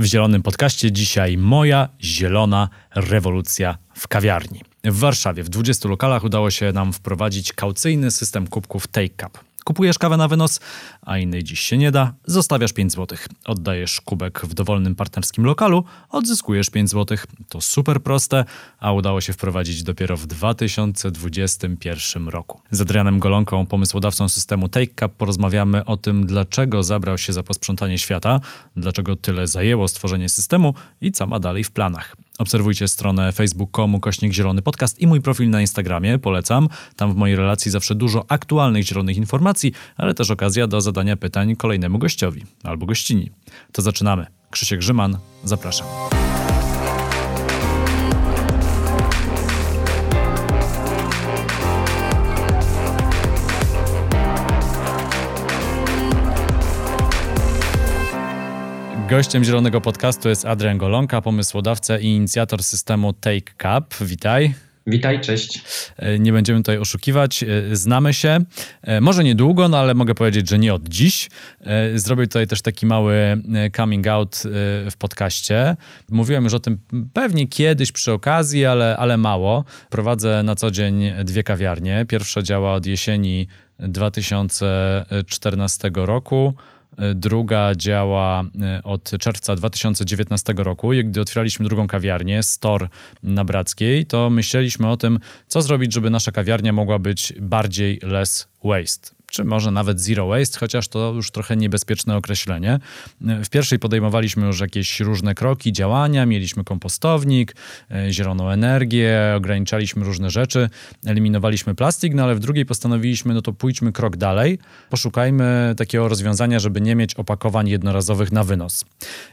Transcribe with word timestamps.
W 0.00 0.04
Zielonym 0.04 0.42
Podcaście 0.42 0.92
dzisiaj 0.92 1.38
moja 1.38 1.88
zielona 2.02 2.68
rewolucja 2.94 3.78
w 3.94 4.08
kawiarni. 4.08 4.60
W 4.84 4.98
Warszawie 4.98 5.42
w 5.42 5.48
20 5.48 5.88
lokalach 5.88 6.24
udało 6.24 6.50
się 6.50 6.72
nam 6.72 6.92
wprowadzić 6.92 7.52
kaucyjny 7.52 8.10
system 8.10 8.46
kubków 8.46 8.86
Take 8.86 9.08
Cup. 9.08 9.49
Kupujesz 9.70 9.98
kawę 9.98 10.16
na 10.16 10.28
wynos, 10.28 10.60
a 11.02 11.18
innej 11.18 11.44
dziś 11.44 11.60
się 11.60 11.78
nie 11.78 11.90
da, 11.90 12.14
zostawiasz 12.26 12.72
5 12.72 12.92
zł. 12.92 13.18
Oddajesz 13.44 14.00
kubek 14.00 14.40
w 14.40 14.54
dowolnym 14.54 14.94
partnerskim 14.94 15.44
lokalu, 15.44 15.84
odzyskujesz 16.08 16.70
5 16.70 16.90
zł. 16.90 17.18
To 17.48 17.60
super 17.60 18.02
proste, 18.02 18.44
a 18.80 18.92
udało 18.92 19.20
się 19.20 19.32
wprowadzić 19.32 19.82
dopiero 19.82 20.16
w 20.16 20.26
2021 20.26 22.28
roku. 22.28 22.60
Z 22.70 22.80
Adrianem 22.80 23.18
Golonką, 23.18 23.66
pomysłodawcą 23.66 24.28
systemu 24.28 24.68
Take 24.68 24.86
Cup, 24.86 25.12
porozmawiamy 25.16 25.84
o 25.84 25.96
tym, 25.96 26.26
dlaczego 26.26 26.82
zabrał 26.82 27.18
się 27.18 27.32
za 27.32 27.42
posprzątanie 27.42 27.98
świata, 27.98 28.40
dlaczego 28.76 29.16
tyle 29.16 29.46
zajęło 29.46 29.88
stworzenie 29.88 30.28
systemu 30.28 30.74
i 31.00 31.12
co 31.12 31.26
ma 31.26 31.40
dalej 31.40 31.64
w 31.64 31.70
planach. 31.70 32.16
Obserwujcie 32.40 32.88
stronę 32.88 33.32
facebook.com 33.32 34.00
kośnik 34.00 34.32
zielony 34.32 34.62
podcast 34.62 35.00
i 35.00 35.06
mój 35.06 35.20
profil 35.20 35.50
na 35.50 35.60
Instagramie, 35.60 36.18
polecam. 36.18 36.68
Tam 36.96 37.12
w 37.12 37.16
mojej 37.16 37.36
relacji 37.36 37.70
zawsze 37.70 37.94
dużo 37.94 38.24
aktualnych 38.28 38.84
zielonych 38.84 39.16
informacji, 39.16 39.72
ale 39.96 40.14
też 40.14 40.30
okazja 40.30 40.66
do 40.66 40.80
zadania 40.80 41.16
pytań 41.16 41.56
kolejnemu 41.56 41.98
gościowi 41.98 42.44
albo 42.62 42.86
gościni. 42.86 43.30
To 43.72 43.82
zaczynamy. 43.82 44.26
Krzysiek 44.50 44.78
Grzyman, 44.78 45.18
zapraszam. 45.44 45.86
Gościem 59.10 59.44
Zielonego 59.44 59.80
Podcastu 59.80 60.28
jest 60.28 60.44
Adrian 60.44 60.78
Golonka, 60.78 61.20
pomysłodawca 61.20 61.98
i 61.98 62.06
inicjator 62.06 62.62
systemu 62.62 63.12
Take 63.12 63.40
Cup. 63.40 63.94
Witaj. 64.00 64.54
Witaj, 64.86 65.20
cześć. 65.20 65.62
E, 65.96 66.18
nie 66.18 66.32
będziemy 66.32 66.58
tutaj 66.58 66.78
oszukiwać, 66.78 67.42
e, 67.42 67.46
znamy 67.72 68.14
się. 68.14 68.38
E, 68.82 69.00
może 69.00 69.24
niedługo, 69.24 69.68
no 69.68 69.78
ale 69.78 69.94
mogę 69.94 70.14
powiedzieć, 70.14 70.50
że 70.50 70.58
nie 70.58 70.74
od 70.74 70.88
dziś. 70.88 71.30
Zrobię 71.94 72.26
tutaj 72.26 72.46
też 72.46 72.62
taki 72.62 72.86
mały 72.86 73.42
coming 73.76 74.06
out 74.06 74.42
w 74.90 74.94
podcaście. 74.98 75.76
Mówiłem 76.10 76.44
już 76.44 76.54
o 76.54 76.60
tym 76.60 76.78
pewnie 77.12 77.48
kiedyś 77.48 77.92
przy 77.92 78.12
okazji, 78.12 78.66
ale, 78.66 78.96
ale 78.96 79.16
mało. 79.16 79.64
Prowadzę 79.90 80.42
na 80.42 80.54
co 80.54 80.70
dzień 80.70 81.12
dwie 81.24 81.42
kawiarnie. 81.42 82.04
Pierwsza 82.08 82.42
działa 82.42 82.74
od 82.74 82.86
jesieni 82.86 83.46
2014 83.78 85.90
roku. 85.94 86.54
Druga 87.14 87.74
działa 87.74 88.44
e, 88.62 88.82
od 88.82 89.10
czerwca 89.20 89.56
2019 89.56 90.54
roku. 90.56 90.92
I 90.92 91.04
gdy 91.04 91.20
otwieraliśmy 91.20 91.66
drugą 91.66 91.86
kawiarnię, 91.86 92.42
Store 92.42 92.88
na 93.22 93.44
Brackiej, 93.44 94.06
to 94.06 94.30
myśleliśmy 94.30 94.88
o 94.88 94.96
tym, 94.96 95.18
co 95.46 95.62
zrobić, 95.62 95.94
żeby 95.94 96.10
nasza 96.10 96.32
kawiarnia 96.32 96.72
mogła 96.72 96.98
być 96.98 97.32
bardziej 97.40 98.00
less 98.02 98.48
waste 98.64 99.19
czy 99.30 99.44
może 99.44 99.70
nawet 99.70 100.00
zero 100.00 100.26
waste, 100.26 100.58
chociaż 100.58 100.88
to 100.88 101.12
już 101.12 101.30
trochę 101.30 101.56
niebezpieczne 101.56 102.16
określenie. 102.16 102.78
W 103.20 103.48
pierwszej 103.48 103.78
podejmowaliśmy 103.78 104.46
już 104.46 104.60
jakieś 104.60 105.00
różne 105.00 105.34
kroki, 105.34 105.72
działania, 105.72 106.26
mieliśmy 106.26 106.64
kompostownik, 106.64 107.56
e, 107.90 108.12
zieloną 108.12 108.50
energię, 108.50 109.34
ograniczaliśmy 109.36 110.04
różne 110.04 110.30
rzeczy, 110.30 110.70
eliminowaliśmy 111.06 111.74
plastik, 111.74 112.14
no 112.14 112.22
ale 112.24 112.34
w 112.34 112.38
drugiej 112.38 112.66
postanowiliśmy, 112.66 113.34
no 113.34 113.42
to 113.42 113.52
pójdźmy 113.52 113.92
krok 113.92 114.16
dalej, 114.16 114.58
poszukajmy 114.90 115.74
takiego 115.76 116.08
rozwiązania, 116.08 116.58
żeby 116.58 116.80
nie 116.80 116.96
mieć 116.96 117.14
opakowań 117.14 117.68
jednorazowych 117.68 118.32
na 118.32 118.44
wynos. 118.44 118.84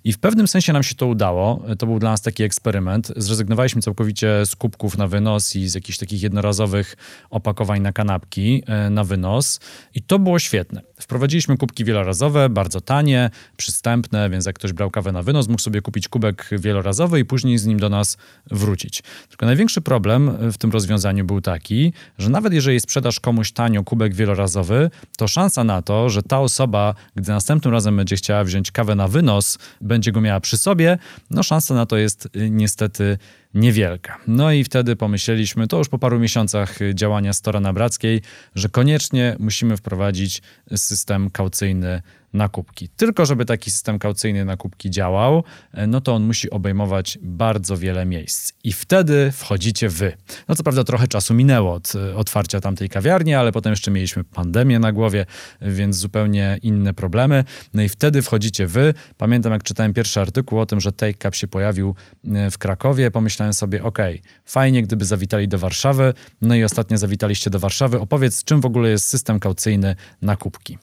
I 0.03 0.13
w 0.13 0.17
pewnym 0.17 0.47
sensie 0.47 0.73
nam 0.73 0.83
się 0.83 0.95
to 0.95 1.07
udało, 1.07 1.63
to 1.79 1.85
był 1.85 1.99
dla 1.99 2.11
nas 2.11 2.21
taki 2.21 2.43
eksperyment. 2.43 3.11
Zrezygnowaliśmy 3.15 3.81
całkowicie 3.81 4.45
z 4.45 4.55
kubków 4.55 4.97
na 4.97 5.07
wynos 5.07 5.55
i 5.55 5.67
z 5.67 5.75
jakichś 5.75 5.97
takich 5.97 6.21
jednorazowych 6.23 6.95
opakowań 7.29 7.81
na 7.81 7.91
kanapki 7.91 8.63
e, 8.67 8.89
na 8.89 9.03
wynos. 9.03 9.59
I 9.95 10.01
to 10.01 10.19
było 10.19 10.39
świetne. 10.39 10.81
Wprowadziliśmy 11.01 11.57
kubki 11.57 11.85
wielorazowe, 11.85 12.49
bardzo 12.49 12.81
tanie, 12.81 13.29
przystępne, 13.57 14.29
więc 14.29 14.45
jak 14.45 14.55
ktoś 14.55 14.73
brał 14.73 14.91
kawę 14.91 15.11
na 15.11 15.23
wynos, 15.23 15.47
mógł 15.47 15.61
sobie 15.61 15.81
kupić 15.81 16.07
kubek 16.07 16.49
wielorazowy 16.51 17.19
i 17.19 17.25
później 17.25 17.57
z 17.57 17.65
nim 17.65 17.79
do 17.79 17.89
nas 17.89 18.17
wrócić. 18.51 19.03
Tylko 19.29 19.45
największy 19.45 19.81
problem 19.81 20.51
w 20.51 20.57
tym 20.57 20.71
rozwiązaniu 20.71 21.25
był 21.25 21.41
taki, 21.41 21.93
że 22.17 22.29
nawet 22.29 22.53
jeżeli 22.53 22.79
sprzedasz 22.79 23.19
komuś 23.19 23.51
tanio 23.51 23.83
kubek 23.83 24.15
wielorazowy, 24.15 24.89
to 25.17 25.27
szansa 25.27 25.63
na 25.63 25.81
to, 25.81 26.09
że 26.09 26.23
ta 26.23 26.39
osoba, 26.39 26.93
gdy 27.15 27.31
następnym 27.31 27.73
razem 27.73 27.97
będzie 27.97 28.15
chciała 28.15 28.43
wziąć 28.43 28.71
kawę 28.71 28.95
na 28.95 29.07
wynos, 29.07 29.57
będzie 29.81 30.11
go 30.11 30.21
miała 30.21 30.39
przy 30.39 30.57
sobie, 30.57 30.97
no 31.29 31.43
szansa 31.43 31.73
na 31.73 31.85
to 31.85 31.97
jest 31.97 32.25
y, 32.35 32.49
niestety 32.49 33.17
niewielka. 33.57 34.17
No 34.27 34.51
i 34.51 34.63
wtedy 34.63 34.95
pomyśleliśmy, 34.95 35.67
to 35.67 35.77
już 35.77 35.89
po 35.89 35.99
paru 35.99 36.19
miesiącach 36.19 36.79
działania 36.93 37.33
Stora 37.33 37.59
na 37.59 37.73
Brackiej, 37.73 38.21
że 38.55 38.69
koniecznie 38.69 39.35
musimy 39.39 39.77
wprowadzić 39.77 40.41
system 40.75 41.29
kaucyjny 41.29 42.01
na 42.33 42.49
kubki. 42.49 42.89
Tylko 42.89 43.25
żeby 43.25 43.45
taki 43.45 43.71
system 43.71 43.99
kaucyjny 43.99 44.45
na 44.45 44.57
kubki 44.57 44.89
działał, 44.89 45.43
e, 45.73 45.87
no 45.87 46.01
to 46.01 46.15
on 46.15 46.23
musi 46.23 46.49
obejmować 46.49 47.17
bardzo 47.21 47.77
wiele 47.77 48.05
miejsc. 48.05 48.53
I 48.63 48.73
wtedy 48.73 49.31
wchodzicie 49.31 49.89
wy. 49.89 50.17
No 50.47 50.55
co 50.55 50.63
prawda 50.63 50.83
trochę 50.83 51.07
czasu 51.07 51.33
minęło 51.33 51.73
od 51.73 51.93
e, 51.95 52.15
otwarcia 52.15 52.61
tamtej 52.61 52.89
kawiarni, 52.89 53.33
ale 53.33 53.51
potem 53.51 53.71
jeszcze 53.71 53.91
mieliśmy 53.91 54.23
pandemię 54.23 54.79
na 54.79 54.91
głowie, 54.91 55.25
więc 55.61 55.95
zupełnie 55.95 56.57
inne 56.61 56.93
problemy. 56.93 57.43
No 57.73 57.81
i 57.81 57.89
wtedy 57.89 58.21
wchodzicie 58.21 58.67
wy. 58.67 58.93
Pamiętam 59.17 59.51
jak 59.51 59.63
czytałem 59.63 59.93
pierwszy 59.93 60.21
artykuł 60.21 60.59
o 60.59 60.65
tym, 60.65 60.79
że 60.79 60.91
Take 60.91 61.13
Cup 61.13 61.35
się 61.35 61.47
pojawił 61.47 61.95
e, 62.25 62.51
w 62.51 62.57
Krakowie, 62.57 63.11
pomyślałem 63.11 63.53
sobie, 63.53 63.83
ok, 63.83 63.99
fajnie 64.45 64.83
gdyby 64.83 65.05
zawitali 65.05 65.47
do 65.47 65.57
Warszawy. 65.57 66.13
No 66.41 66.55
i 66.55 66.63
ostatnio 66.63 66.97
zawitaliście 66.97 67.49
do 67.49 67.59
Warszawy. 67.59 67.99
Opowiedz, 67.99 68.43
czym 68.43 68.61
w 68.61 68.65
ogóle 68.65 68.89
jest 68.89 69.07
system 69.07 69.39
kaucyjny 69.39 69.95
na 70.21 70.35
kubki. 70.35 70.77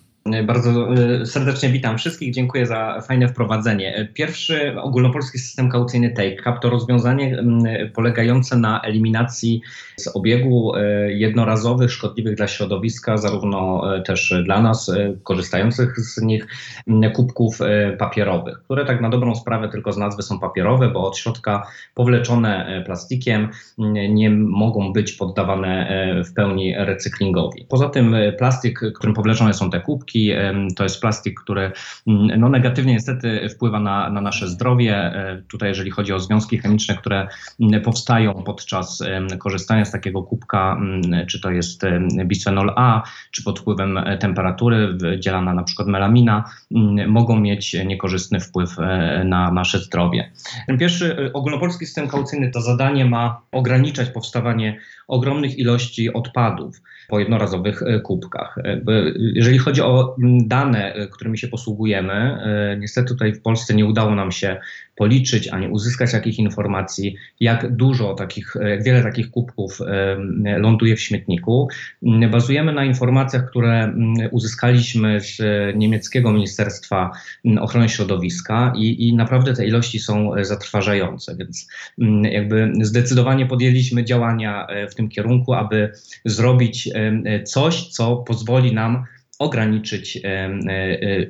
Bardzo 0.45 0.95
e, 0.95 1.27
serdecznie 1.27 1.69
witam 1.69 1.99
wszystkich. 1.99 2.35
Dziękuję 2.35 2.67
za 2.67 3.01
fajne 3.01 3.29
wprowadzenie. 3.29 4.09
Pierwszy 4.15 4.81
ogólnopolski 4.81 5.39
system 5.39 5.71
kaucyjny 5.71 6.11
Take 6.11 6.37
Cup 6.37 6.62
to 6.62 6.71
rozwiązanie 6.71 7.45
polegające 7.95 8.57
na 8.57 8.81
eliminacji 8.81 9.61
z 9.97 10.17
obiegu 10.17 10.73
jednorazowych, 11.09 11.93
szkodliwych 11.93 12.37
dla 12.37 12.49
środowiska, 12.49 13.17
zarówno 13.17 13.83
też 14.07 14.35
dla 14.45 14.62
nas, 14.62 14.93
korzystających 15.23 16.01
z 16.01 16.23
nich, 16.23 16.47
kubków 17.15 17.59
papierowych, 17.99 18.59
które 18.65 18.85
tak 18.85 19.01
na 19.01 19.09
dobrą 19.09 19.35
sprawę 19.35 19.69
tylko 19.69 19.93
z 19.93 19.97
nazwy 19.97 20.23
są 20.23 20.41
papierowe, 20.41 20.89
bo 20.89 21.06
od 21.06 21.19
środka 21.19 21.67
powleczone 21.95 22.83
plastikiem 22.87 23.49
nie 24.09 24.31
mogą 24.31 24.93
być 24.93 25.12
poddawane 25.12 25.89
w 26.27 26.35
pełni 26.35 26.75
recyklingowi. 26.77 27.67
Poza 27.69 27.89
tym 27.89 28.17
plastik, 28.39 28.81
którym 28.95 29.15
powleczone 29.15 29.55
są 29.55 29.71
te 29.71 29.81
kubki, 29.81 30.14
to 30.77 30.83
jest 30.83 31.01
plastik, 31.01 31.41
który 31.41 31.73
mm, 32.07 32.41
no, 32.41 32.49
negatywnie 32.49 32.93
niestety 32.93 33.49
wpływa 33.49 33.81
na, 33.81 34.11
na 34.11 34.21
nasze 34.21 34.49
zdrowie. 34.49 34.97
E, 34.97 35.43
tutaj, 35.49 35.69
jeżeli 35.69 35.91
chodzi 35.91 36.13
o 36.13 36.21
związki 36.21 36.59
chemiczne, 36.59 36.97
które 36.97 37.29
mm, 37.61 37.83
powstają 37.83 38.33
podczas 38.33 39.03
korzystania 39.39 39.85
z 39.85 39.91
takiego 39.91 40.23
kubka, 40.23 40.77
mm, 40.81 41.27
czy 41.27 41.41
to 41.41 41.51
jest 41.51 41.83
bisfenol 42.25 42.73
A, 42.77 43.03
czy 43.31 43.45
pod 43.45 43.61
wpływem 43.61 43.99
temperatury 44.21 44.93
wydzielana 44.93 45.55
na 45.55 45.63
przykład 45.63 45.89
melamina, 45.89 46.45
mogą 47.09 47.41
mieć 47.41 47.77
niekorzystny 47.87 48.41
wpływ 48.41 48.79
e, 48.79 49.25
na 49.25 49.53
nasze 49.53 49.79
zdrowie. 49.79 50.31
Ten 50.67 50.79
pierwszy 50.79 51.17
e, 51.17 51.33
ogólnopolski 51.33 51.87
system 51.87 52.09
kaucyjny 52.09 52.51
to 52.51 52.61
zadanie 52.61 53.05
ma 53.05 53.41
ograniczać 53.53 54.11
powstawanie 54.11 54.81
ogromnych 55.09 55.59
ilości 55.59 56.13
odpadów 56.13 56.83
po 57.09 57.19
jednorazowych 57.19 57.83
kubkach. 58.03 58.59
Jeżeli 59.17 59.59
chodzi 59.59 59.83
o 59.83 60.04
dane, 60.47 60.95
e, 60.95 61.09
którymi 61.09 61.39
się 61.39 61.49
posługujemy, 61.49 62.39
niestety 62.81 63.09
tutaj 63.09 63.35
w 63.35 63.43
Polsce 63.43 63.75
nie 63.75 63.87
udało 63.87 64.15
nam 64.15 64.33
się 64.33 64.61
policzyć 64.97 65.49
ani 65.49 65.69
uzyskać 65.69 66.12
jakich 66.12 66.39
informacji, 66.39 67.17
jak 67.41 67.77
dużo 67.77 68.15
takich, 68.15 68.55
jak 68.71 68.83
wiele 68.83 69.03
takich 69.03 69.31
kubków 69.31 69.79
ląduje 70.59 70.97
w 70.97 71.01
śmietniku. 71.01 71.69
Bazujemy 72.31 72.73
na 72.73 72.85
informacjach, 72.85 73.51
które 73.51 73.95
uzyskaliśmy 74.31 75.21
z 75.21 75.39
niemieckiego 75.77 76.33
Ministerstwa 76.33 77.11
Ochrony 77.61 77.89
Środowiska 77.89 78.73
i, 78.77 79.09
i 79.09 79.15
naprawdę 79.15 79.55
te 79.55 79.67
ilości 79.67 79.99
są 79.99 80.31
zatrważające, 80.43 81.37
więc 81.37 81.69
jakby 82.23 82.73
zdecydowanie 82.81 83.47
podjęliśmy 83.47 84.05
działania 84.05 84.67
w 84.91 84.95
tym 84.95 85.09
kierunku, 85.09 85.55
aby 85.55 85.93
zrobić 86.25 86.89
coś, 87.45 87.89
co 87.89 88.17
pozwoli 88.17 88.75
nam 88.75 89.05
ograniczyć 89.39 90.19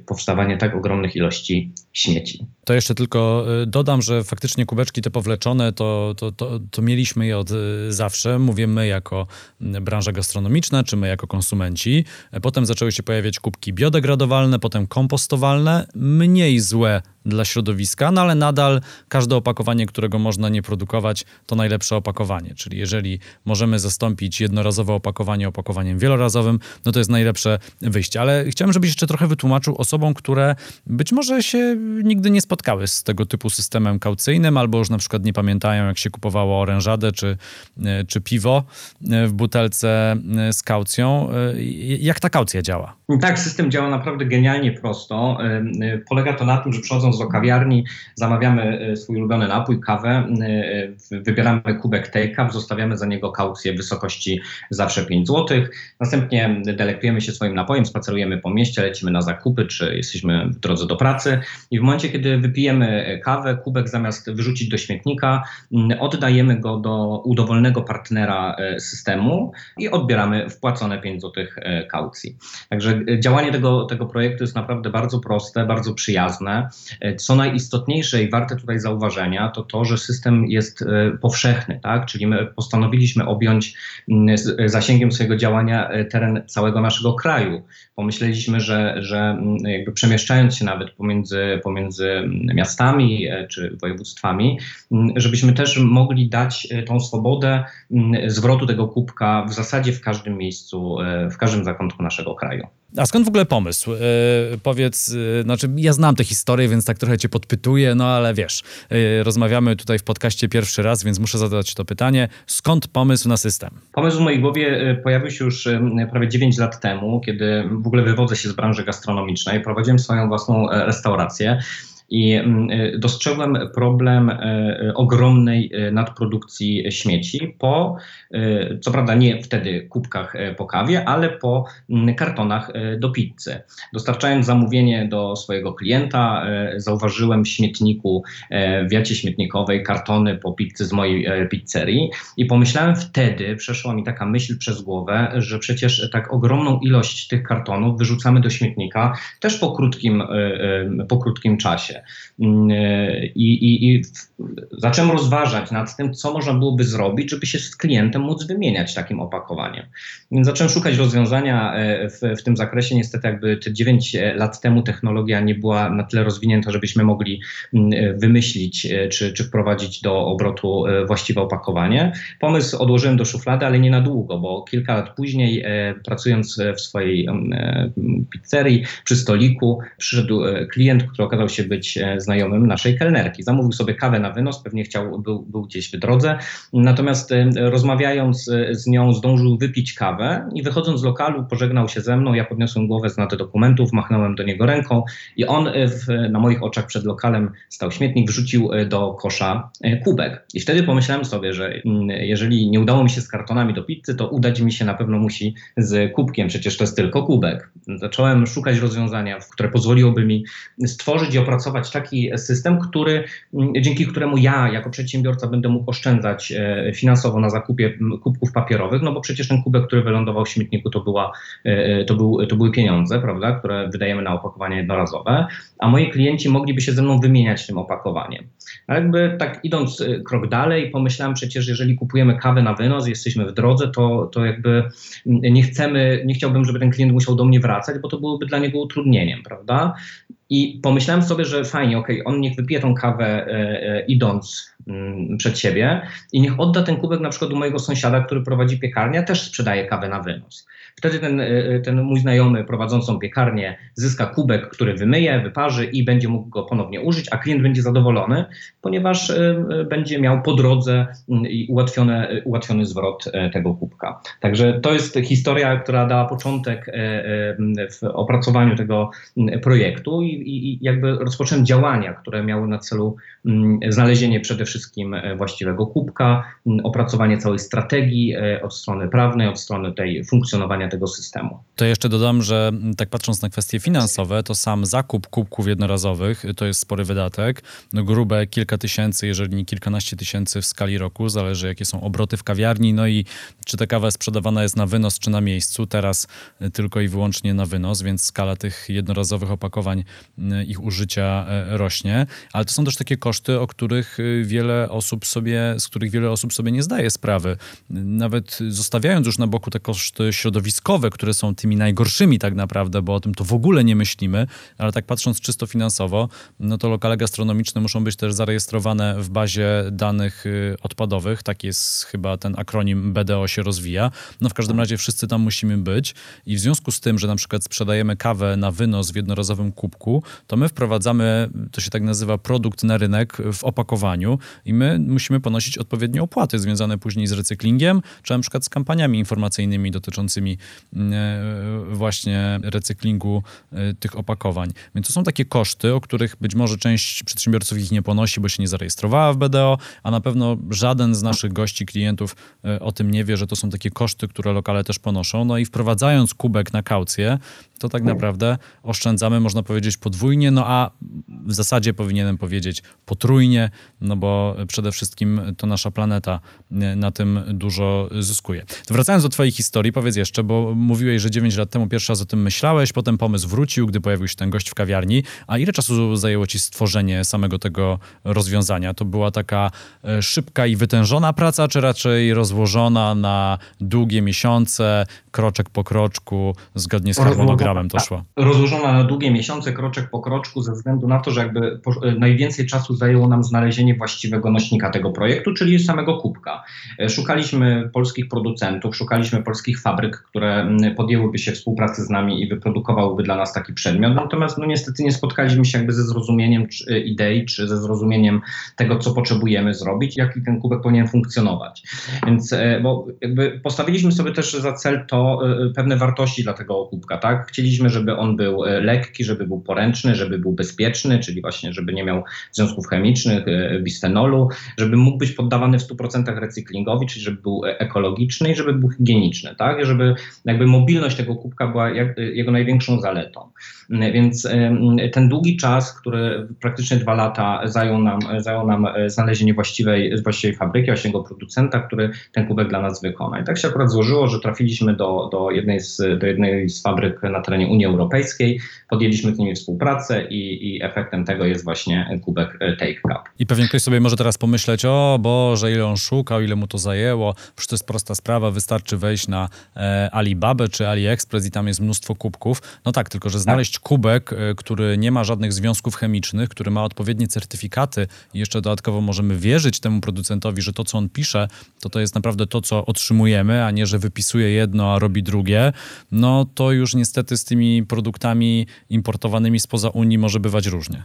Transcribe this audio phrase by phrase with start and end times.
[0.06, 2.47] powstawanie tak ogromnych ilości śmieci.
[2.65, 7.39] To jeszcze tylko dodam, że faktycznie kubeczki te powleczone to, to, to, to mieliśmy je
[7.39, 7.51] od
[7.89, 8.39] zawsze.
[8.39, 9.27] Mówię my jako
[9.61, 12.05] branża gastronomiczna, czy my jako konsumenci.
[12.43, 18.81] Potem zaczęły się pojawiać kubki biodegradowalne, potem kompostowalne, mniej złe dla środowiska, no ale nadal
[19.09, 22.55] każde opakowanie, którego można nie produkować, to najlepsze opakowanie.
[22.55, 28.04] Czyli jeżeli możemy zastąpić jednorazowe opakowanie opakowaniem wielorazowym, no to jest najlepsze wyjście.
[28.21, 30.56] Ale chciałem, żebyś jeszcze trochę wytłumaczył osobom, które
[30.87, 35.25] być może się nigdy nie spotkały z tego typu systemem kaucyjnym, albo już na przykład
[35.25, 37.37] nie pamiętają, jak się kupowało orężadę czy,
[37.85, 38.65] e, czy piwo
[39.11, 41.29] e, w butelce e, z kaucją.
[42.01, 42.97] Jak ta kaucja działa?
[43.21, 45.39] Tak, system działa naprawdę genialnie prosto.
[46.09, 47.85] Polega to na tym, że przychodząc do kawiarni,
[48.15, 50.29] zamawiamy swój ulubiony napój, kawę,
[51.11, 54.41] wybieramy kubek take-up, zostawiamy za niego kaucję w wysokości
[54.71, 55.59] zawsze 5 zł.
[56.01, 60.86] Następnie delektujemy się swoim napojem, spacerujemy po mieście, lecimy na zakupy, czy jesteśmy w drodze
[60.86, 61.40] do pracy
[61.70, 65.42] i w momencie, kiedy wypijemy kawę, kubek zamiast wyrzucić do śmietnika,
[66.00, 71.44] oddajemy go do udowolnego partnera e, systemu i odbieramy wpłacone 5 zł
[71.90, 72.36] kaucji.
[72.69, 76.69] Także działanie tego, tego projektu jest naprawdę bardzo proste, bardzo przyjazne.
[77.16, 82.06] Co najistotniejsze i warte tutaj zauważenia, to to, że system jest e, powszechny, tak?
[82.06, 83.75] czyli my postanowiliśmy objąć
[84.08, 84.36] mm,
[84.66, 87.62] zasięgiem swojego działania e, teren całego naszego kraju.
[87.94, 94.59] Pomyśleliśmy, że, że mm, jakby przemieszczając się nawet pomiędzy, pomiędzy mm, miastami e, czy województwami,
[95.17, 97.65] żebyśmy też mogli dać tą swobodę
[98.26, 100.97] zwrotu tego kubka w zasadzie w każdym miejscu,
[101.31, 102.67] w każdym zakątku naszego kraju.
[102.96, 103.90] A skąd w ogóle pomysł?
[103.90, 103.98] Yy,
[104.62, 108.62] powiedz, yy, znaczy ja znam tę historię, więc tak trochę cię podpytuję, no ale wiesz,
[108.90, 112.28] yy, rozmawiamy tutaj w podcaście pierwszy raz, więc muszę zadać to pytanie.
[112.46, 113.70] Skąd pomysł na system?
[113.92, 115.69] Pomysł w mojej głowie pojawił się już
[116.10, 119.60] prawie 9 lat temu, kiedy w ogóle wywodzę się z branży gastronomicznej.
[119.60, 121.62] Prowadziłem swoją własną restaurację.
[122.11, 124.35] I mm, y, dostrzegłem problem y,
[124.83, 127.97] y, ogromnej nadprodukcji śmieci po,
[128.81, 133.61] co prawda nie wtedy kubkach po kawie, ale po mm, kartonach do pizzy.
[133.93, 136.47] Dostarczając zamówienie do swojego klienta,
[136.77, 138.23] zauważyłem w śmietniku,
[138.89, 144.27] w jacie śmietnikowej kartony po pizzy z mojej pizzerii i pomyślałem wtedy, przeszła mi taka
[144.27, 149.73] myśl przez głowę, że przecież tak ogromną ilość tych kartonów wyrzucamy do śmietnika też po
[149.73, 150.23] krótkim,
[151.09, 152.04] po krótkim czasie.
[152.41, 154.03] Mm, e, I, i, I
[154.73, 159.21] zacząłem rozważać nad tym, co można byłoby zrobić, żeby się z klientem móc wymieniać takim
[159.21, 159.87] opakowaniem.
[160.33, 162.95] Więc zacząłem szukać rozwiązania e, w, w tym zakresie.
[162.95, 167.41] Niestety, jakby te 9 lat temu technologia nie była na tyle rozwinięta, żebyśmy mogli
[167.75, 172.12] mm, e, wymyślić czy, czy wprowadzić do obrotu właściwe opakowanie.
[172.41, 175.65] Pomysł odłożyłem do szuflady, ale nie na długo, bo kilka lat później,
[176.05, 181.83] pracując w swojej mm, pizzerii przy stoliku, przyszedł klient, który okazał się być
[182.16, 183.42] znajomym naszej kelnerki.
[183.42, 186.38] Zamówił sobie kawę na wynos, pewnie chciał, był, był gdzieś w drodze,
[186.72, 192.00] natomiast e, rozmawiając e, z nią zdążył wypić kawę i wychodząc z lokalu pożegnał się
[192.00, 195.02] ze mną, ja podniosłem głowę z dokumentów, machnąłem do niego ręką
[195.36, 199.70] i on e, w, na moich oczach przed lokalem stał śmietnik, wrzucił do kosza
[200.04, 200.46] kubek.
[200.54, 204.14] I wtedy pomyślałem sobie, że mm, jeżeli nie udało mi się z kartonami do pizzy,
[204.14, 207.70] to udać mi się na pewno musi z kubkiem, przecież to jest tylko kubek.
[207.96, 210.44] Zacząłem szukać rozwiązania, które pozwoliłoby mi
[210.86, 213.25] stworzyć i opracować taki system, który,
[213.55, 219.03] mm, dzięki któremu ja jako przedsiębiorca będę mógł oszczędzać e, finansowo na zakupie kubków papierowych,
[219.03, 221.32] no bo przecież ten kubek, który wylądował w śmietniku, to, była,
[221.65, 225.47] e, to, był, to były pieniądze, prawda, które wydajemy na opakowanie jednorazowe,
[225.79, 228.44] a moi klienci mogliby się ze mną wymieniać tym opakowaniem.
[228.87, 233.46] A jakby tak idąc e, krok dalej, pomyślałem przecież, jeżeli kupujemy kawę na wynos, jesteśmy
[233.46, 234.70] w drodze, to, to jakby
[235.27, 238.46] mm, nie chcemy, nie chciałbym, żeby ten klient musiał do mnie wracać, bo to byłoby
[238.46, 239.94] dla niego utrudnieniem, prawda?
[240.51, 244.70] I pomyślałem sobie, że fajnie, okej, okay, on niech wypije tą kawę e, e, idąc
[244.89, 249.22] mm, przed siebie i niech odda ten kubek na przykład mojego sąsiada, który prowadzi piekarnię,
[249.22, 250.67] też sprzedaje kawę na wynos.
[250.96, 256.29] Wtedy ten, e, ten mój znajomy prowadzącą piekarnię zyska kubek, który wymyje, wyparzy i będzie
[256.29, 258.44] mógł go ponownie użyć, a klient będzie zadowolony,
[258.81, 259.32] ponieważ
[259.89, 264.20] będzie miał po drodze mm, ułatwione, ułatwiony zwrot tego kubka.
[264.41, 266.91] Także to jest historia, która dała początek
[267.93, 269.10] w opracowaniu tego
[269.63, 273.17] projektu i, i jakby rozpocząłem działania, które miały na celu
[273.89, 276.44] znalezienie przede wszystkim właściwego kubka,
[276.82, 281.62] opracowanie całej strategii od strony prawnej, od strony tej funkcjonowania tego systemu.
[281.76, 286.67] To jeszcze dodam, że tak patrząc na kwestie finansowe, to sam zakup kubków jednorazowych to
[286.67, 287.62] jest spory wydatek.
[287.93, 292.36] No grube kilka tysięcy, jeżeli nie kilkanaście tysięcy w skali roku, zależy jakie są obroty
[292.36, 293.24] w kawiarni, no i
[293.64, 295.86] czy ta kawa sprzedawana jest na wynos, czy na miejscu.
[295.86, 296.26] Teraz
[296.72, 300.05] tylko i wyłącznie na wynos, więc skala tych jednorazowych opakowań,
[300.67, 302.26] ich użycia e, rośnie.
[302.53, 306.53] Ale to są też takie koszty, o których wiele osób sobie, z których wiele osób
[306.53, 307.56] sobie nie zdaje sprawy.
[307.91, 310.73] Nawet zostawiając już na boku te koszty środowiskowe,
[311.10, 314.46] które są tymi najgorszymi tak naprawdę, bo o tym to w ogóle nie myślimy,
[314.78, 316.28] ale tak patrząc czysto finansowo,
[316.60, 321.43] no to lokale gastronomiczne muszą być też zarejestrowane w bazie danych y, odpadowych.
[321.43, 324.10] Tak jest chyba ten akronim BDO się rozwija.
[324.40, 326.14] No w każdym razie wszyscy tam musimy być
[326.46, 330.22] i w związku z tym, że na przykład sprzedajemy kawę na wynos w jednorazowym kubku,
[330.46, 335.40] to my wprowadzamy, to się tak nazywa, produkt na rynek w opakowaniu i my musimy
[335.40, 340.58] ponosić odpowiednie opłaty związane później z recyklingiem, czy na przykład z kampaniami informacyjnymi dotyczącymi
[341.93, 343.43] właśnie recyklingu
[343.73, 344.73] e, tych opakowań.
[344.94, 348.49] Więc to są takie koszty, o których być może część przedsiębiorców ich nie ponosi, bo
[348.49, 352.93] się nie zarejestrowała w BDO, a na pewno żaden z naszych gości, klientów e, o
[352.93, 355.44] tym nie wie, że to są takie koszty, które lokale też ponoszą.
[355.44, 357.39] No i wprowadzając kubek na kaucję,
[357.79, 360.91] to tak naprawdę oszczędzamy, można powiedzieć, podwójnie, no a
[361.29, 366.41] w zasadzie powinienem powiedzieć potrójnie, no bo przede wszystkim to nasza planeta
[366.73, 368.65] e, na tym dużo zyskuje.
[368.87, 372.23] To wracając do twojej historii, powiedz jeszcze, bo mówiłeś, że 9 lat temu pierwszy raz
[372.23, 375.73] o tym myślałeś, potem pomysł wrócił, gdy pojawił się ten gość w kawiarni, a ile
[375.73, 378.94] czasu zajęło ci stworzenie samego tego rozwiązania?
[378.94, 379.70] To była taka
[380.05, 387.15] e, szybka i wytężona praca, czy raczej rozłożona na długie miesiące, kroczek po kroczku, zgodnie
[387.15, 388.25] z harmonogramem to szło?
[388.37, 392.67] Rozłożona na długie miesiące, kroczek po kroczku, ze względu na to, że jakby e, najwięcej
[392.67, 396.65] czasu zajęło nam znalezienie właściwego nośnika tego projektu, czyli samego kubka.
[396.99, 400.44] E, szukaliśmy polskich producentów, szukaliśmy polskich fabryk, które
[400.96, 404.15] podjęłyby się współpracy z nami i wyprodukowałyby dla nas taki przedmiot.
[404.15, 408.41] Natomiast no niestety nie spotkaliśmy się jakby ze zrozumieniem czy, idei, czy ze zrozumieniem
[408.77, 411.82] tego, co potrzebujemy zrobić, jaki ten kubek powinien funkcjonować.
[412.27, 415.41] Więc e, bo jakby postawiliśmy sobie też za cel to
[415.77, 417.46] pewne wartości dla tego kubka, tak?
[417.48, 422.05] Chcieliśmy, żeby on był lekki, żeby był poręczny, żeby był bezpieczny, czyli właśnie, żeby nie
[422.05, 422.22] miał
[422.53, 423.44] związków chemicznych,
[423.82, 424.48] bisfenolu,
[424.79, 429.55] żeby mógł być poddawany w 100% recyklingowi, czyli żeby był ekologiczny i żeby był higieniczny,
[429.58, 429.86] tak?
[429.86, 433.50] Żeby jakby mobilność tego kubka była jak, jego największą zaletą.
[433.91, 434.48] Więc
[435.12, 440.86] ten długi czas, który praktycznie dwa lata zajął nam, zajął nam znalezienie właściwej, właściwej fabryki,
[440.86, 443.41] właściwego producenta, który ten kubek dla nas wykona.
[443.41, 447.22] I tak się akurat złożyło, że trafiliśmy do, do, jednej, z, do jednej z fabryk
[447.22, 452.58] na terenie Unii Europejskiej, podjęliśmy z nimi współpracę i, i efektem tego jest właśnie kubek
[452.79, 453.29] Take Cup.
[453.38, 456.79] I pewnie ktoś sobie może teraz pomyśleć, o Boże, ile on szukał, ile mu to
[456.79, 461.67] zajęło, przecież to jest prosta sprawa, wystarczy wejść na e, Alibabę czy AliExpress i tam
[461.69, 462.63] jest mnóstwo kubków.
[462.85, 466.85] No tak, tylko że znaleźć kubek, e, który nie ma żadnych związków chemicznych, który ma
[466.85, 471.49] odpowiednie certyfikaty i jeszcze dodatkowo możemy wierzyć temu producentowi, że to, co on pisze,
[471.81, 475.73] to to jest naprawdę to, co otrzymujemy, a nie, że wypisuje jedno, a robi drugie,
[476.13, 481.05] no to już niestety z tymi produktami importowanymi spoza Unii może bywać różnie.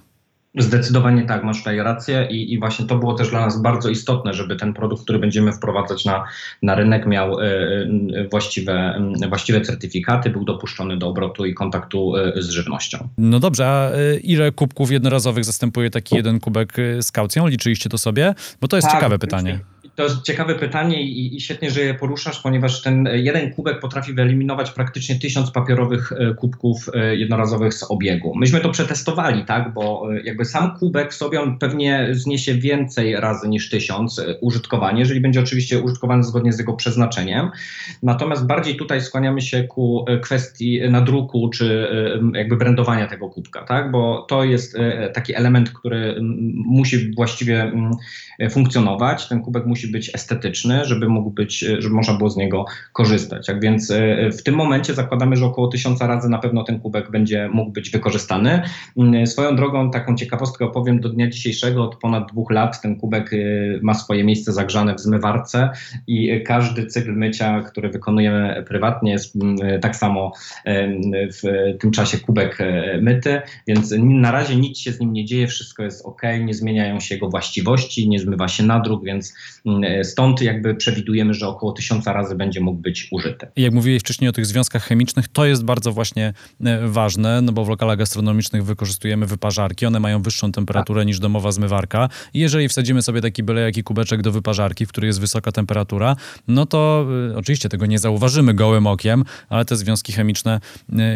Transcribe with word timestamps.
Zdecydowanie 0.57 1.23
tak, 1.23 1.43
masz 1.43 1.57
tutaj 1.57 1.77
rację 1.77 2.27
I, 2.31 2.53
i 2.53 2.59
właśnie 2.59 2.85
to 2.85 2.95
było 2.95 3.13
też 3.13 3.29
dla 3.29 3.39
nas 3.39 3.61
bardzo 3.61 3.89
istotne, 3.89 4.33
żeby 4.33 4.55
ten 4.55 4.73
produkt, 4.73 5.03
który 5.03 5.19
będziemy 5.19 5.53
wprowadzać 5.53 6.05
na, 6.05 6.23
na 6.61 6.75
rynek 6.75 7.05
miał 7.05 7.39
y, 7.39 7.43
y, 7.45 8.27
właściwe, 8.31 9.01
y, 9.25 9.27
właściwe 9.27 9.61
certyfikaty, 9.61 10.29
był 10.29 10.45
dopuszczony 10.45 10.97
do 10.97 11.07
obrotu 11.07 11.45
i 11.45 11.53
kontaktu 11.53 12.13
z 12.35 12.49
żywnością. 12.49 13.07
No 13.17 13.39
dobrze, 13.39 13.67
a 13.67 13.89
ile 14.23 14.51
kubków 14.51 14.91
jednorazowych 14.91 15.45
zastępuje 15.45 15.89
taki 15.89 16.15
jeden 16.15 16.39
kubek 16.39 16.73
z 17.01 17.11
kaucją? 17.11 17.47
Liczyliście 17.47 17.89
to 17.89 17.97
sobie? 17.97 18.35
Bo 18.61 18.67
to 18.67 18.75
jest 18.75 18.87
tak, 18.87 18.95
ciekawe 18.95 19.19
pytanie. 19.19 19.59
To 19.99 20.03
jest 20.03 20.21
ciekawe 20.21 20.55
pytanie 20.55 21.03
i, 21.03 21.35
i, 21.35 21.41
świetnie, 21.41 21.71
że 21.71 21.81
je 21.81 21.93
poruszasz, 21.93 22.39
ponieważ 22.39 22.81
ten 22.81 23.09
jeden 23.13 23.53
kubek 23.53 23.79
potrafi 23.79 24.13
wyeliminować 24.13 24.71
praktycznie 24.71 25.19
tysiąc 25.19 25.51
papierowych 25.51 26.11
e, 26.11 26.33
kubków 26.33 26.89
e, 26.93 27.15
jednorazowych 27.15 27.73
z 27.73 27.91
obiegu. 27.91 28.35
Myśmy 28.35 28.59
to 28.59 28.69
przetestowali, 28.69 29.45
tak, 29.45 29.73
bo 29.73 30.13
e, 30.13 30.21
jakby 30.21 30.45
sam 30.45 30.77
kubek 30.77 31.13
sobie 31.13 31.41
on 31.41 31.57
pewnie 31.57 32.07
zniesie 32.11 32.53
więcej 32.53 33.15
razy 33.15 33.49
niż 33.49 33.69
tysiąc 33.69 34.21
użytkowanie, 34.41 34.99
jeżeli 34.99 35.21
będzie 35.21 35.39
oczywiście 35.39 35.79
użytkowany 35.79 36.23
zgodnie 36.23 36.53
z 36.53 36.59
jego 36.59 36.73
przeznaczeniem. 36.73 37.49
Natomiast 38.03 38.45
bardziej 38.45 38.75
tutaj 38.75 39.01
skłaniamy 39.01 39.41
się 39.41 39.63
ku 39.63 40.05
kwestii 40.21 40.81
nadruku 40.89 41.49
czy 41.49 41.87
jakby 42.33 42.57
brandowania 42.57 43.07
tego 43.07 43.29
kubka, 43.29 43.63
tak, 43.63 43.91
bo 43.91 44.25
to 44.29 44.43
jest 44.43 44.77
taki 45.13 45.35
element, 45.35 45.69
który 45.69 46.15
musi 46.53 47.15
właściwie 47.15 47.71
funkcjonować. 48.51 49.27
Ten 49.27 49.41
kubek 49.41 49.65
musi 49.65 49.88
być 49.89 50.15
estetyczny, 50.15 50.85
żeby 50.85 51.09
mógł 51.09 51.29
być, 51.29 51.59
żeby 51.59 51.95
można 51.95 52.13
było 52.13 52.29
z 52.29 52.37
niego 52.37 52.65
korzystać. 52.93 53.47
Tak 53.47 53.61
więc 53.61 53.91
e, 53.91 54.31
w 54.31 54.43
tym 54.43 54.55
momencie 54.55 54.93
zakładamy, 54.93 55.35
że 55.35 55.45
około 55.45 55.67
tysiąca 55.67 56.07
razy 56.07 56.29
na 56.29 56.37
pewno 56.37 56.63
ten 56.63 56.79
kubek 56.79 57.11
będzie 57.11 57.49
mógł 57.53 57.71
być 57.71 57.89
wykorzystany. 57.89 58.61
Mm, 58.97 59.27
swoją 59.27 59.55
drogą, 59.55 59.91
taką 59.91 60.15
ciekawostkę 60.15 60.65
opowiem, 60.65 60.99
do 60.99 61.09
dnia 61.09 61.29
dzisiejszego 61.29 61.83
od 61.83 61.95
ponad 61.95 62.31
dwóch 62.31 62.51
lat 62.51 62.81
ten 62.81 62.99
kubek 62.99 63.33
e, 63.33 63.37
ma 63.81 63.93
swoje 63.93 64.23
miejsce 64.23 64.53
zagrzane 64.53 64.95
w 64.95 64.99
zmywarce 64.99 65.69
i 66.07 66.43
każdy 66.43 66.85
cykl 66.85 67.11
mycia, 67.11 67.61
który 67.61 67.89
wykonujemy 67.89 68.63
prywatnie 68.67 69.11
jest 69.11 69.35
mm, 69.35 69.79
tak 69.81 69.95
samo 69.95 70.31
w 71.11 71.77
tym 71.79 71.91
czasie 71.91 72.17
kubek 72.17 72.61
e, 72.61 72.97
myty, 73.01 73.41
więc 73.67 73.93
na 73.99 74.31
razie 74.31 74.55
nic 74.55 74.79
się 74.79 74.91
z 74.91 74.99
nim 74.99 75.13
nie 75.13 75.25
dzieje, 75.25 75.47
wszystko 75.47 75.83
jest 75.83 76.05
ok, 76.05 76.21
nie 76.45 76.53
zmieniają 76.53 76.99
się 76.99 77.15
jego 77.15 77.29
właściwości, 77.29 78.09
nie 78.09 78.19
zmywa 78.19 78.47
się 78.47 78.63
nadruk, 78.63 79.03
więc 79.03 79.33
mm, 79.65 79.78
Stąd 80.03 80.41
jakby 80.41 80.75
przewidujemy, 80.75 81.33
że 81.33 81.47
około 81.47 81.71
tysiąca 81.71 82.13
razy 82.13 82.35
będzie 82.35 82.61
mógł 82.61 82.81
być 82.81 83.07
użyty. 83.11 83.47
Jak 83.55 83.73
mówiłeś 83.73 84.01
wcześniej 84.01 84.29
o 84.29 84.31
tych 84.31 84.45
związkach 84.45 84.83
chemicznych, 84.83 85.27
to 85.27 85.45
jest 85.45 85.65
bardzo 85.65 85.91
właśnie 85.91 86.33
e, 86.65 86.87
ważne, 86.87 87.41
no 87.41 87.51
bo 87.51 87.65
w 87.65 87.69
lokalach 87.69 87.97
gastronomicznych 87.97 88.65
wykorzystujemy 88.65 89.25
wyparzarki, 89.25 89.85
one 89.85 89.99
mają 89.99 90.21
wyższą 90.21 90.51
temperaturę 90.51 91.01
tak. 91.01 91.07
niż 91.07 91.19
domowa 91.19 91.51
zmywarka 91.51 92.09
i 92.33 92.39
jeżeli 92.39 92.69
wsadzimy 92.69 93.01
sobie 93.01 93.21
taki 93.21 93.43
byle 93.43 93.61
jaki 93.61 93.83
kubeczek 93.83 94.21
do 94.21 94.31
wyparzarki, 94.31 94.85
w 94.85 94.89
której 94.89 95.07
jest 95.07 95.21
wysoka 95.21 95.51
temperatura, 95.51 96.15
no 96.47 96.65
to 96.65 97.05
y, 97.31 97.37
oczywiście 97.37 97.69
tego 97.69 97.85
nie 97.85 97.99
zauważymy 97.99 98.53
gołym 98.53 98.87
okiem, 98.87 99.23
ale 99.49 99.65
te 99.65 99.75
związki 99.75 100.13
chemiczne 100.13 100.59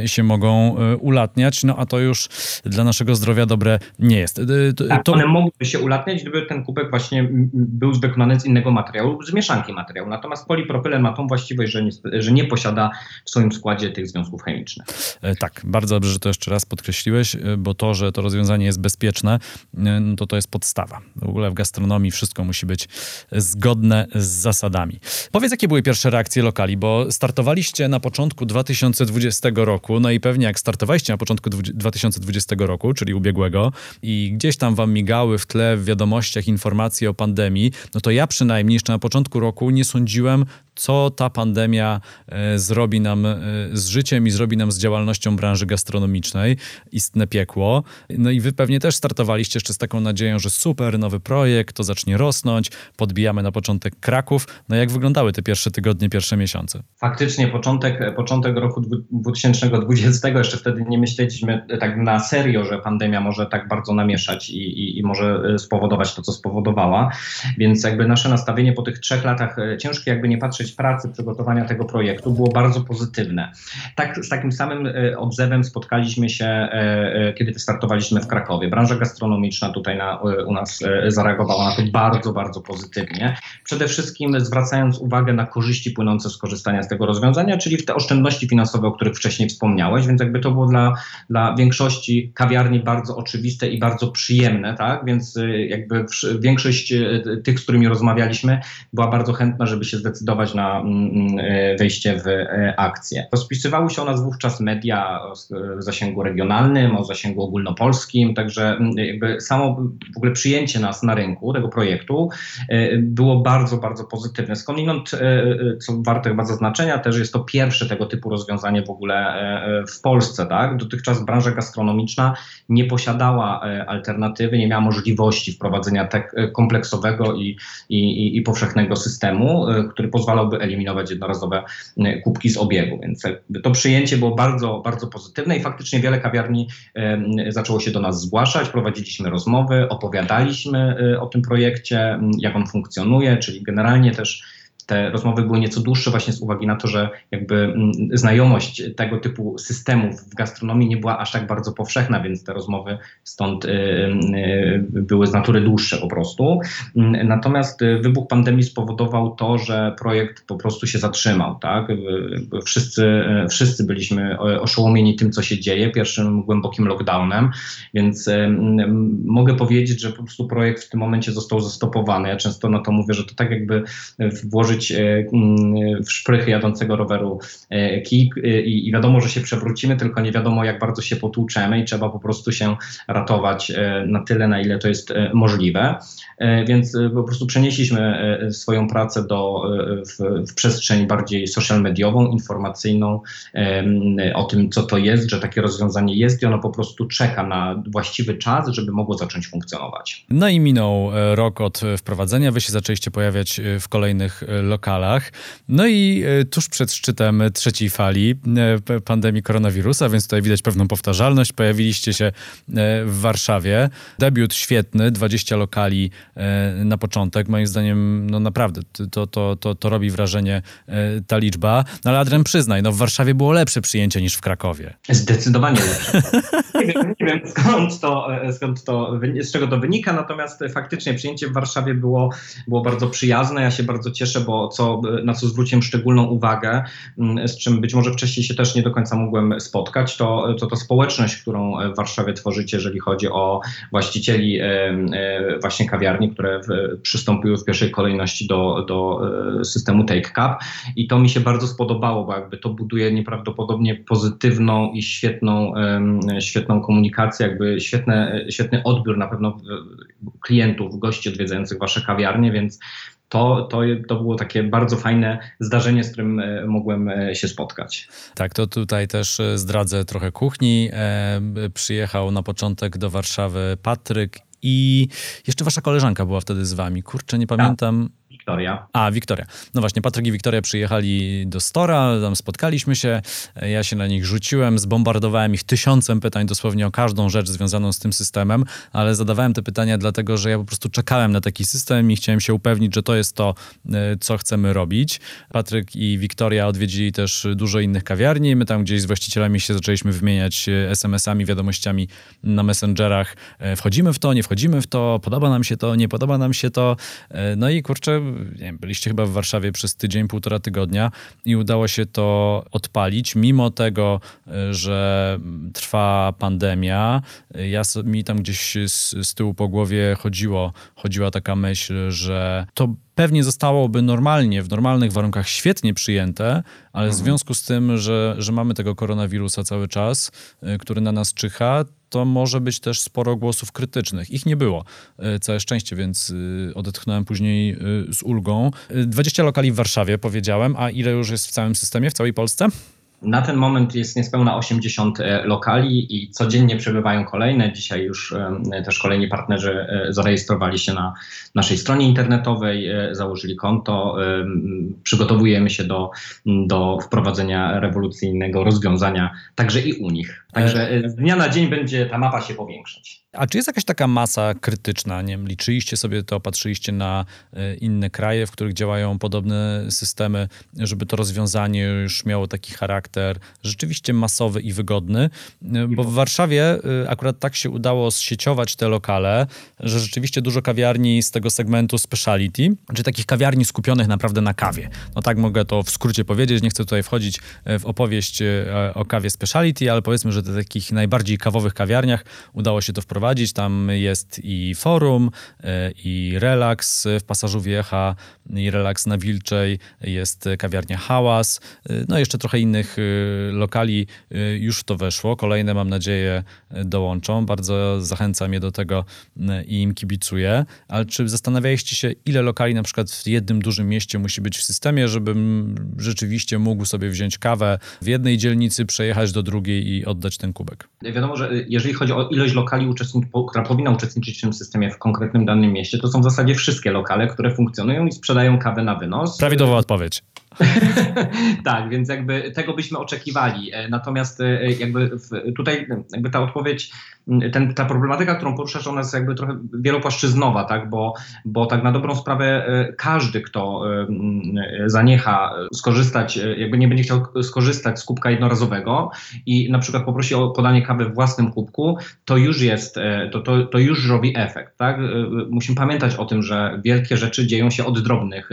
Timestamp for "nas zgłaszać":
138.00-138.70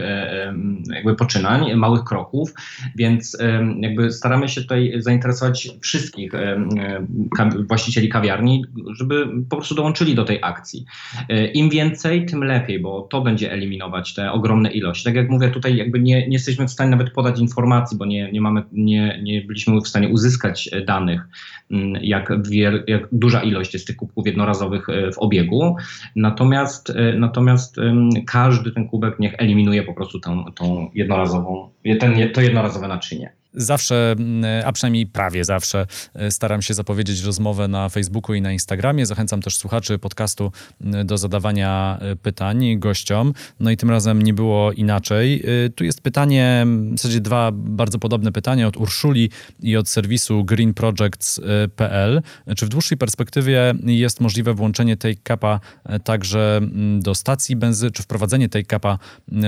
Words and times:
jakby 0.93 1.15
poczynań, 1.15 1.75
małych 1.91 2.03
kroków, 2.03 2.53
więc 2.95 3.37
jakby 3.79 4.11
staramy 4.11 4.49
się 4.49 4.61
tutaj 4.61 4.93
zainteresować 4.97 5.69
wszystkich 5.81 6.31
właścicieli 7.67 8.09
kawiarni, 8.09 8.65
żeby 8.95 9.27
po 9.49 9.55
prostu 9.55 9.75
dołączyli 9.75 10.15
do 10.15 10.25
tej 10.25 10.39
akcji. 10.41 10.85
E, 11.29 11.45
Im 11.45 11.69
więcej, 11.69 12.25
tym 12.25 12.43
lepiej, 12.43 12.79
bo 12.79 13.01
to 13.01 13.21
będzie 13.21 13.51
eliminować 13.51 14.13
te 14.13 14.31
ogromne 14.31 14.71
ilości. 14.71 15.03
Tak 15.03 15.15
jak 15.15 15.29
mówię, 15.29 15.49
tutaj 15.49 15.75
jakby 15.75 15.99
nie, 15.99 16.27
nie 16.27 16.33
jesteśmy 16.33 16.67
w 16.67 16.71
stanie 16.71 16.91
nawet 16.91 17.11
podać 17.11 17.39
informacji, 17.39 17.97
bo 17.97 18.05
nie, 18.05 18.31
nie, 18.31 18.41
mamy, 18.41 18.63
nie, 18.71 19.19
nie 19.23 19.41
byliśmy 19.41 19.81
w 19.81 19.87
stanie 19.87 20.09
uzyskać 20.09 20.69
e, 20.71 20.81
danych, 20.81 21.27
jak, 22.01 22.47
wiel, 22.49 22.83
jak 22.87 23.07
duża 23.11 23.43
ilość 23.43 23.73
jest 23.73 23.87
tych 23.87 23.95
kubków 23.95 24.27
jednorazowych 24.27 24.89
e, 24.89 25.11
w 25.11 25.17
obiegu. 25.17 25.75
Natomiast, 26.15 26.93
natomiast 27.17 27.77
każdy 28.27 28.71
ten 28.71 28.87
kubek 28.87 29.19
niech 29.19 29.33
eliminuje 29.37 29.83
po 29.83 29.93
prostu 29.93 30.19
tą, 30.19 30.45
tą 30.55 30.89
jednorazową 30.93 31.69
ten, 31.99 32.31
to 32.33 32.41
jednorazowe 32.41 32.87
naczynie. 32.87 33.33
Zawsze, 33.53 34.11
mm, 34.11 34.43
a 34.65 34.71
przynajmniej 34.71 35.07
prawie 35.07 35.45
zawsze, 35.45 35.87
e, 36.13 36.31
staram 36.31 36.61
się 36.61 36.73
zapowiedzieć 36.73 37.21
rozmowę 37.21 37.67
na 37.67 37.89
Facebooku 37.89 38.35
i 38.35 38.41
na 38.41 38.51
Instagramie. 38.51 39.05
Zachęcam 39.05 39.41
też 39.41 39.57
słuchaczy 39.57 39.99
podcastu 39.99 40.51
mm, 40.81 41.07
do 41.07 41.17
zadawania 41.17 41.97
e, 42.01 42.15
pytań 42.15 42.79
gościom. 42.79 43.33
No 43.59 43.71
i 43.71 43.77
tym 43.77 43.89
razem 43.89 44.21
nie 44.21 44.33
było 44.33 44.71
inaczej. 44.71 45.43
E, 45.65 45.69
tu 45.69 45.83
jest 45.83 46.01
pytanie, 46.01 46.65
w 46.93 46.97
zasadzie 46.97 47.21
dwa 47.21 47.51
bardzo 47.53 47.99
podobne 47.99 48.31
pytania 48.31 48.67
od 48.67 48.77
Urszuli 48.77 49.29
i 49.59 49.77
od 49.77 49.89
serwisu 49.89 50.45
greenprojects.pl. 50.45 52.21
Czy 52.57 52.65
w 52.65 52.69
dłuższej 52.69 52.97
perspektywie 52.97 53.73
jest 53.83 54.21
możliwe 54.21 54.53
włączenie 54.53 54.97
take 54.97 55.21
capa 55.27 55.59
także 56.03 56.57
mm, 56.57 57.01
do 57.01 57.15
stacji 57.15 57.55
benzynowych, 57.55 57.93
czy 57.93 58.03
wprowadzenie 58.03 58.49
take 58.49 58.65
capa 58.65 58.97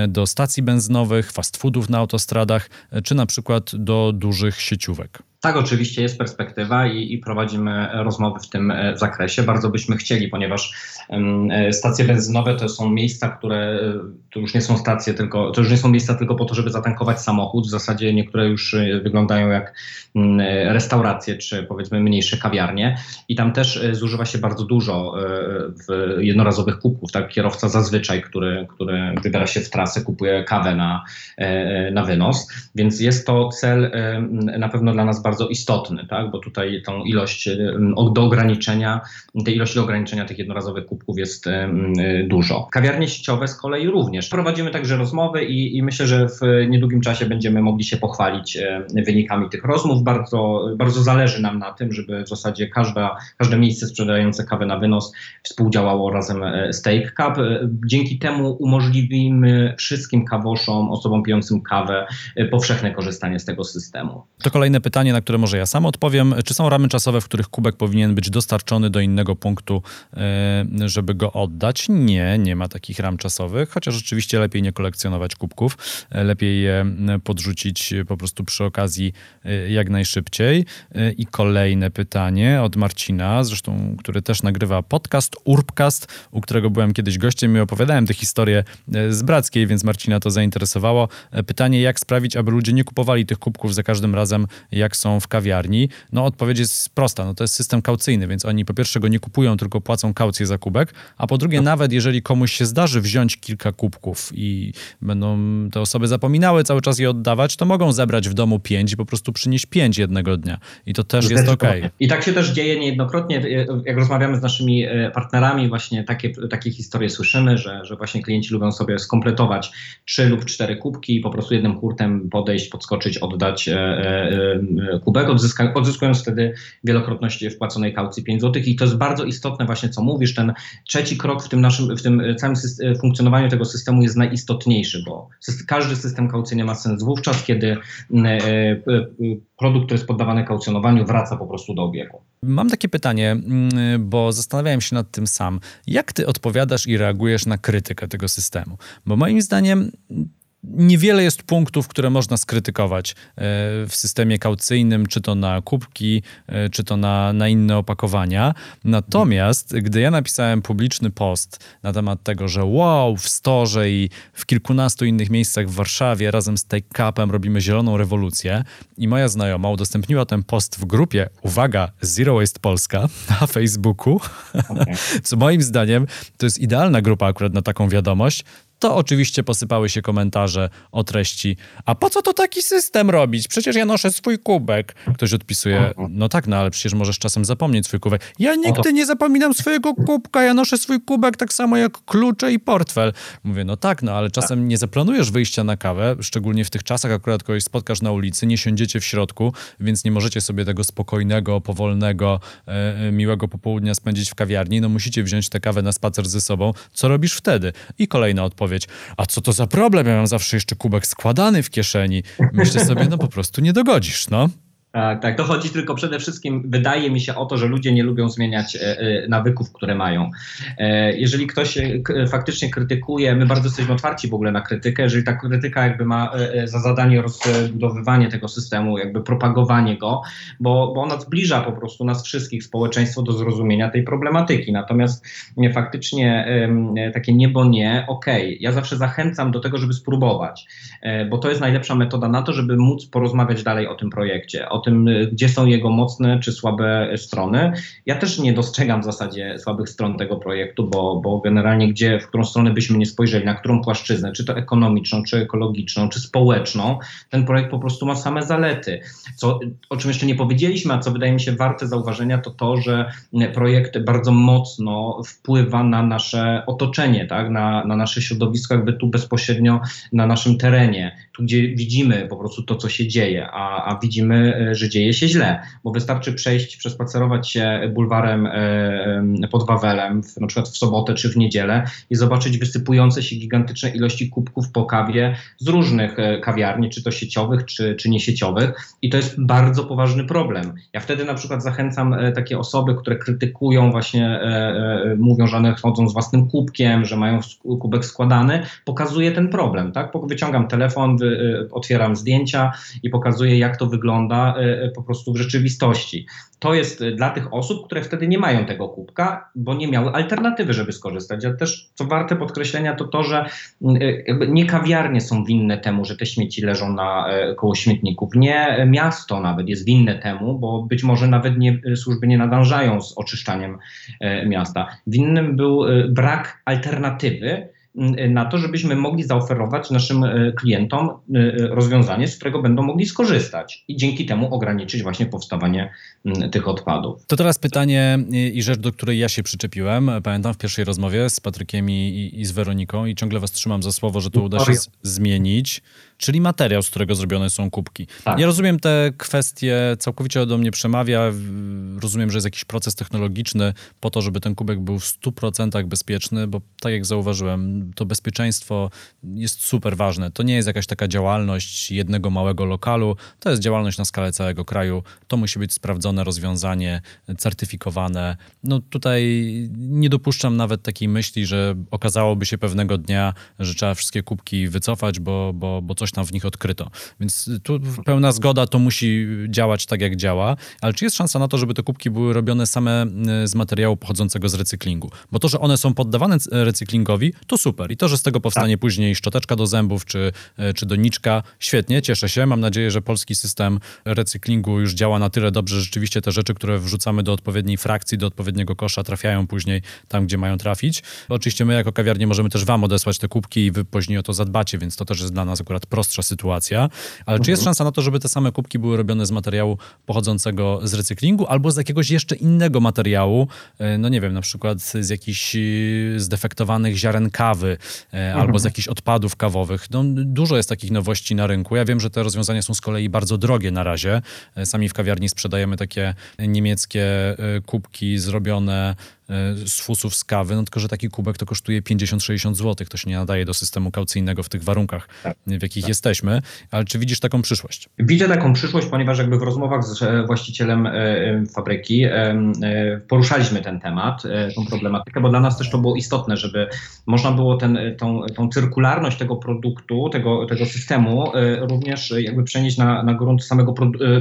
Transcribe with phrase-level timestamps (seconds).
[0.08, 2.70] do stacji benzynowych, fast foodów na autostradach,
[3.04, 5.24] czy na przykład do do dużych sieciówek.
[5.44, 9.44] Tak, oczywiście jest perspektywa i, i, prowadzimy rozmowy w tym e, zakresie.
[9.44, 10.74] Bardzo byśmy chcieli, ponieważ
[11.10, 13.94] e, stacje benzynowe to są miejsca, które e,
[14.34, 16.70] to już nie są stacje, tylko to już nie są miejsca tylko po to, żeby
[16.70, 17.68] zatankować samochód.
[17.68, 19.74] W zasadzie niektóre już wyglądają jak
[20.16, 20.40] mm,
[20.74, 22.98] restauracje, czy powiedzmy mniejsze kawiarnie.
[23.30, 25.16] I tam też zużywa się bardzo dużo
[26.18, 27.12] jednorazowych kubków.
[27.12, 27.30] Tak?
[27.30, 31.04] Kierowca zazwyczaj, który, który wybiera się w trasę, kupuje kawę na,
[31.92, 32.48] na wynos.
[32.76, 33.92] Więc jest to cel
[34.58, 36.32] na pewno dla nas bardzo bardzo istotny, tak?
[36.32, 37.50] bo tutaj tą ilość
[38.14, 39.02] do ograniczenia,
[39.46, 41.46] tej ilości do ograniczenia tych jednorazowych kubków jest
[42.28, 42.68] dużo.
[42.72, 44.30] Kawiarnie sieciowe z kolei również.
[44.30, 48.58] Prowadzimy także rozmowy i, i myślę, że w niedługim czasie będziemy mogli się pochwalić
[49.06, 50.04] wynikami tych rozmów.
[50.04, 54.80] Bardzo, bardzo zależy nam na tym, żeby w zasadzie każda, każde miejsce sprzedające kawę na
[54.80, 56.42] wynos współdziałało razem
[56.72, 57.46] z Take Cup.
[57.86, 62.08] Dzięki temu umożliwimy wszystkim kawoszom, osobom pijącym kawę,
[62.52, 64.24] powszechne korzystanie z tego systemu.
[64.44, 66.36] To kolejne pytanie, na które może ja sam odpowiem.
[66.46, 69.82] Czy są ramy czasowe, w których kubek powinien być dostarczony do innego punktu,
[70.14, 71.86] e, żeby go oddać?
[71.90, 75.78] Nie, nie ma takich ram czasowych, chociaż rzeczywiście lepiej nie kolekcjonować kubków,
[76.10, 76.86] e, lepiej je
[77.24, 79.14] podrzucić po prostu przy okazji
[79.46, 80.66] e, jak najszybciej.
[81.18, 87.18] I kolejne pytanie od Marcina, zresztą, który też nagrywa podcast Urbcast, u którego byłem kiedyś
[87.18, 88.64] gościem i opowiadałem tę historię
[89.10, 91.10] z Brackiej, więc Marcina to zainteresowało.
[91.48, 95.28] Pytanie, jak sprawić, aby ludzie nie kupowali tych kubków za każdym razem, jak są w
[95.28, 95.90] kawiarni?
[96.12, 99.20] No odpowiedź jest prosta, no to jest system kaucyjny, więc oni po pierwsze go nie
[99.20, 103.38] kupują, tylko płacą kaucję za kubek, a po drugie nawet jeżeli komuś się zdarzy wziąć
[103.38, 105.38] kilka kubków i będą
[105.72, 109.06] te osoby zapominały cały czas je oddawać, to mogą zebrać w domu pięć i po
[109.06, 110.58] prostu przynieść pięć jednego dnia.
[110.86, 111.64] I to też jest ok.
[112.00, 113.42] I tak się też dzieje niejednokrotnie,
[113.86, 118.54] jak rozmawiamy z naszymi e, partnerami, właśnie takie, takie historie słyszymy, że, że właśnie klienci
[118.54, 119.72] lubią sobie skompletować
[120.06, 125.00] trzy lub cztery kubki i po prostu jednym hurtem podejść, podskoczyć, oddać e, e, e,
[125.00, 126.54] kubek, odzyska, odzyskując wtedy
[126.84, 128.62] wielokrotność wpłaconej kaucji 5 zł.
[128.66, 130.54] I to jest bardzo istotne właśnie, co mówisz, ten
[130.88, 132.56] trzeci krok w tym naszym, w tym całym
[133.02, 135.30] funkcjonowaniu tego systemu jest najistotniejszy, bo
[135.68, 137.78] każdy system kaucyjny ma sens wówczas, kiedy
[139.58, 142.22] produkt, który jest poddawany kaucjonowaniu, wraca po prostu do obiegu.
[142.44, 143.36] Mam takie pytanie,
[144.00, 145.60] bo zastanawiałem się nad tym sam.
[145.88, 148.78] Jak ty odpowiadasz i reagujesz na krytykę tego systemu?
[149.06, 149.92] Bo moim zdaniem
[150.64, 153.16] Niewiele jest punktów, które można skrytykować e,
[153.88, 158.54] w systemie kaucyjnym, czy to na kubki, e, czy to na, na inne opakowania.
[158.84, 164.46] Natomiast gdy ja napisałem publiczny post na temat tego, że wow, w Storze i w
[164.46, 168.64] kilkunastu innych miejscach w Warszawie razem z Take Cupem robimy zieloną rewolucję
[168.98, 174.20] i moja znajoma udostępniła ten post w grupie, uwaga, Zero Waste Polska na Facebooku,
[174.70, 174.96] okay.
[175.24, 178.44] co moim zdaniem to jest idealna grupa akurat na taką wiadomość,
[178.84, 181.58] to oczywiście posypały się komentarze o treści.
[181.86, 183.48] A po co to taki system robić?
[183.48, 184.96] Przecież ja noszę swój kubek.
[185.14, 188.22] Ktoś odpisuje, no tak, no ale przecież możesz czasem zapomnieć swój kubek.
[188.40, 192.60] Ja nigdy nie zapominam swojego kubka, ja noszę swój kubek tak samo jak klucze i
[192.60, 193.14] portfel.
[193.44, 197.12] Mówię, no tak, no ale czasem nie zaplanujesz wyjścia na kawę, szczególnie w tych czasach
[197.12, 201.62] akurat kogoś spotkasz na ulicy, nie siądziecie w środku, więc nie możecie sobie tego spokojnego,
[201.62, 202.72] powolnego, e,
[203.08, 204.82] e miłego popołudnia spędzić w kawiarni.
[204.82, 206.74] No musicie wziąć tę kawę na spacer ze sobą.
[206.94, 207.74] Co robisz wtedy?
[208.00, 210.08] I kolejna odpowiedź odpowiedź, a co to za problem?
[210.08, 212.24] Ja mam zawsze jeszcze kubek składany w kieszeni.
[212.54, 214.50] Myślę sobie, no po prostu nie dogodzisz, no.
[214.94, 215.38] Tak, tak.
[215.38, 218.76] To chodzi tylko przede wszystkim, wydaje mi się, o to, że ludzie nie lubią zmieniać
[218.76, 220.30] e, e, nawyków, które mają.
[221.16, 221.78] Jeżeli ktoś
[222.30, 226.32] faktycznie krytykuje, my bardzo jesteśmy otwarci w ogóle na krytykę, jeżeli ta krytyka jakby ma
[226.66, 230.22] za zadanie rozbudowywanie tego systemu, jakby propagowanie go,
[230.60, 234.72] bo, bo ona zbliża po prostu nas wszystkich, społeczeństwo do zrozumienia tej problematyki.
[234.72, 235.26] Natomiast
[235.74, 236.48] faktycznie
[237.14, 238.58] takie niebo nie, okej, okay.
[238.60, 240.68] ja zawsze zachęcam do tego, żeby spróbować,
[241.30, 244.83] bo to jest najlepsza metoda na to, żeby móc porozmawiać dalej o tym projekcie, o
[244.84, 247.74] tym, gdzie są jego mocne czy słabe strony.
[248.06, 252.28] Ja też nie dostrzegam w zasadzie słabych stron tego projektu, bo, bo generalnie gdzie, w
[252.28, 257.00] którą stronę byśmy nie spojrzeli, na którą płaszczyznę, czy to ekonomiczną, czy ekologiczną, czy społeczną,
[257.30, 259.00] ten projekt po prostu ma same zalety.
[259.36, 262.78] Co, o czym jeszcze nie powiedzieliśmy, a co wydaje mi się warte zauważenia, to to,
[262.78, 263.12] że
[263.54, 267.50] projekt bardzo mocno wpływa na nasze otoczenie, tak?
[267.50, 272.64] na, na nasze środowisko, jakby tu bezpośrednio na naszym terenie, tu gdzie widzimy po prostu
[272.64, 277.50] to, co się dzieje, a, a widzimy że dzieje się źle, bo wystarczy przejść, przespacerować
[277.50, 283.24] się bulwarem e, pod Wawelem, na przykład w sobotę czy w niedzielę i zobaczyć wysypujące
[283.24, 288.10] się gigantyczne ilości kubków po kawie z różnych e, kawiarni, czy to sieciowych, czy, czy
[288.10, 290.74] niesieciowych i to jest bardzo poważny problem.
[290.94, 294.40] Ja wtedy na przykład zachęcam e, takie osoby, które krytykują właśnie,
[295.18, 297.40] mówią, że one chodzą z własnym kubkiem, że mają
[297.80, 300.12] kubek składany, pokazuję ten problem, tak?
[300.24, 301.18] Wyciągam telefon,
[301.72, 302.72] otwieram zdjęcia
[303.04, 304.63] i pokazuję, jak to wygląda E,
[304.96, 306.26] po prostu w rzeczywistości.
[306.64, 310.12] To jest e, dla tych osób, które wtedy nie mają tego kubka, bo nie miały
[310.12, 311.46] alternatywy, żeby skorzystać.
[311.46, 313.46] A też, co warte podkreślenia, to to, że
[313.82, 318.30] e, nie kawiarnie są winne temu, że te śmieci leżą na koło śmietników.
[318.36, 323.18] Nie miasto nawet jest winne temu, bo być może nawet nie, służby nie nadążają z
[323.18, 323.78] oczyszczaniem
[324.46, 324.88] miasta.
[325.08, 327.70] Winnym był brak alternatywy,
[328.30, 330.26] na to, żebyśmy mogli zaoferować naszym
[330.58, 331.10] klientom
[331.70, 335.92] rozwiązanie, z którego będą mogli skorzystać i dzięki temu ograniczyć właśnie powstawanie
[336.52, 337.26] tych odpadów.
[337.28, 338.20] To teraz pytanie
[338.54, 340.12] i rzecz, do której ja się przyczepiłem.
[340.24, 343.92] Pamiętam w pierwszej rozmowie z Patrykiem i, i z Weroniką i ciągle was trzymam za
[343.92, 345.82] słowo, że to uda się zmienić
[346.24, 348.08] czyli materiał, z którego zrobione są kubki.
[348.24, 348.40] Tak.
[348.40, 351.32] Ja rozumiem te kwestie, całkowicie do mnie przemawia.
[352.02, 356.48] Rozumiem, że jest jakiś proces technologiczny po to, żeby ten kubek był w 100% bezpieczny,
[356.48, 358.90] bo tak jak zauważyłem, to bezpieczeństwo
[359.24, 360.32] jest super ważne.
[360.32, 364.66] To nie jest jakaś taka działalność jednego małego lokalu, to jest działalność na skalę całego
[364.66, 365.04] kraju.
[365.28, 367.02] To musi być sprawdzone rozwiązanie,
[367.38, 368.38] certyfikowane.
[368.64, 369.24] No tutaj
[369.78, 375.20] nie dopuszczam nawet takiej myśli, że okazałoby się pewnego dnia, że trzeba wszystkie kubki wycofać,
[375.20, 376.90] bo, bo, bo coś tam w nich odkryto.
[377.20, 380.56] Więc tu pełna zgoda, to musi działać tak, jak działa.
[380.82, 383.06] Ale czy jest szansa na to, żeby te kubki były robione same
[383.44, 385.12] y, z materiału pochodzącego z recyklingu?
[385.32, 387.73] Bo to, że one są poddawane recyklingowi, to super.
[387.92, 388.82] I to, że z tego powstanie tak.
[388.82, 392.46] później szczoteczka do zębów czy, y, czy doniczka, świetnie, cieszę się.
[392.46, 396.54] Mam nadzieję, że polski system recyklingu już działa na tyle dobrze, że rzeczywiście te rzeczy,
[396.54, 401.04] które wrzucamy do odpowiedniej frakcji, do odpowiedniego kosza, trafiają później tam, gdzie mają trafić.
[401.30, 404.34] Oczywiście my jako kawiarnie możemy też wam odesłać te kubki i wy później o to
[404.34, 406.90] zadbacie, więc to też jest dla nas akurat prostsza sytuacja.
[407.26, 407.66] Ale czy jest mhm.
[407.66, 411.72] szansa na to, żeby te same kubki były robione z materiału pochodzącego z recyklingu albo
[411.72, 413.48] z jakiegoś jeszcze innego materiału,
[413.80, 415.60] e, no nie wiem, na przykład z jakichś e,
[416.18, 418.40] zdefektowanych ziaren kawy mhm.
[418.40, 419.90] albo z jakichś odpadów kawowych.
[419.92, 421.76] No, dużo jest takich nowości na rynku.
[421.76, 424.22] Ja wiem, że te rozwiązania są z kolei bardzo drogie na razie.
[424.66, 427.06] Sami w kawiarni sprzedajemy takie niemieckie
[427.66, 429.23] kubki zrobione E,
[429.66, 432.88] z fusów z kawy, no tylko, że taki kubek to kosztuje 50-60 zł.
[432.90, 435.90] To się nie nadaje do systemu kaucyjnego w tych warunkach, tak, w jakich tak.
[435.90, 436.42] jesteśmy.
[436.72, 437.90] Ale czy widzisz taką przyszłość?
[438.00, 440.94] Widzę taką przyszłość, ponieważ jakby w rozmowach z e, właścicielem e,
[441.56, 442.06] fabryki
[443.08, 444.24] poruszaliśmy ten temat,
[444.56, 446.68] tą problematykę, bo dla nas też to było istotne, żeby
[447.06, 451.32] można było ten, tą, tą cyrkularność tego produktu, tego, tego systemu
[451.62, 453.74] również jakby przenieść na, na grunt samego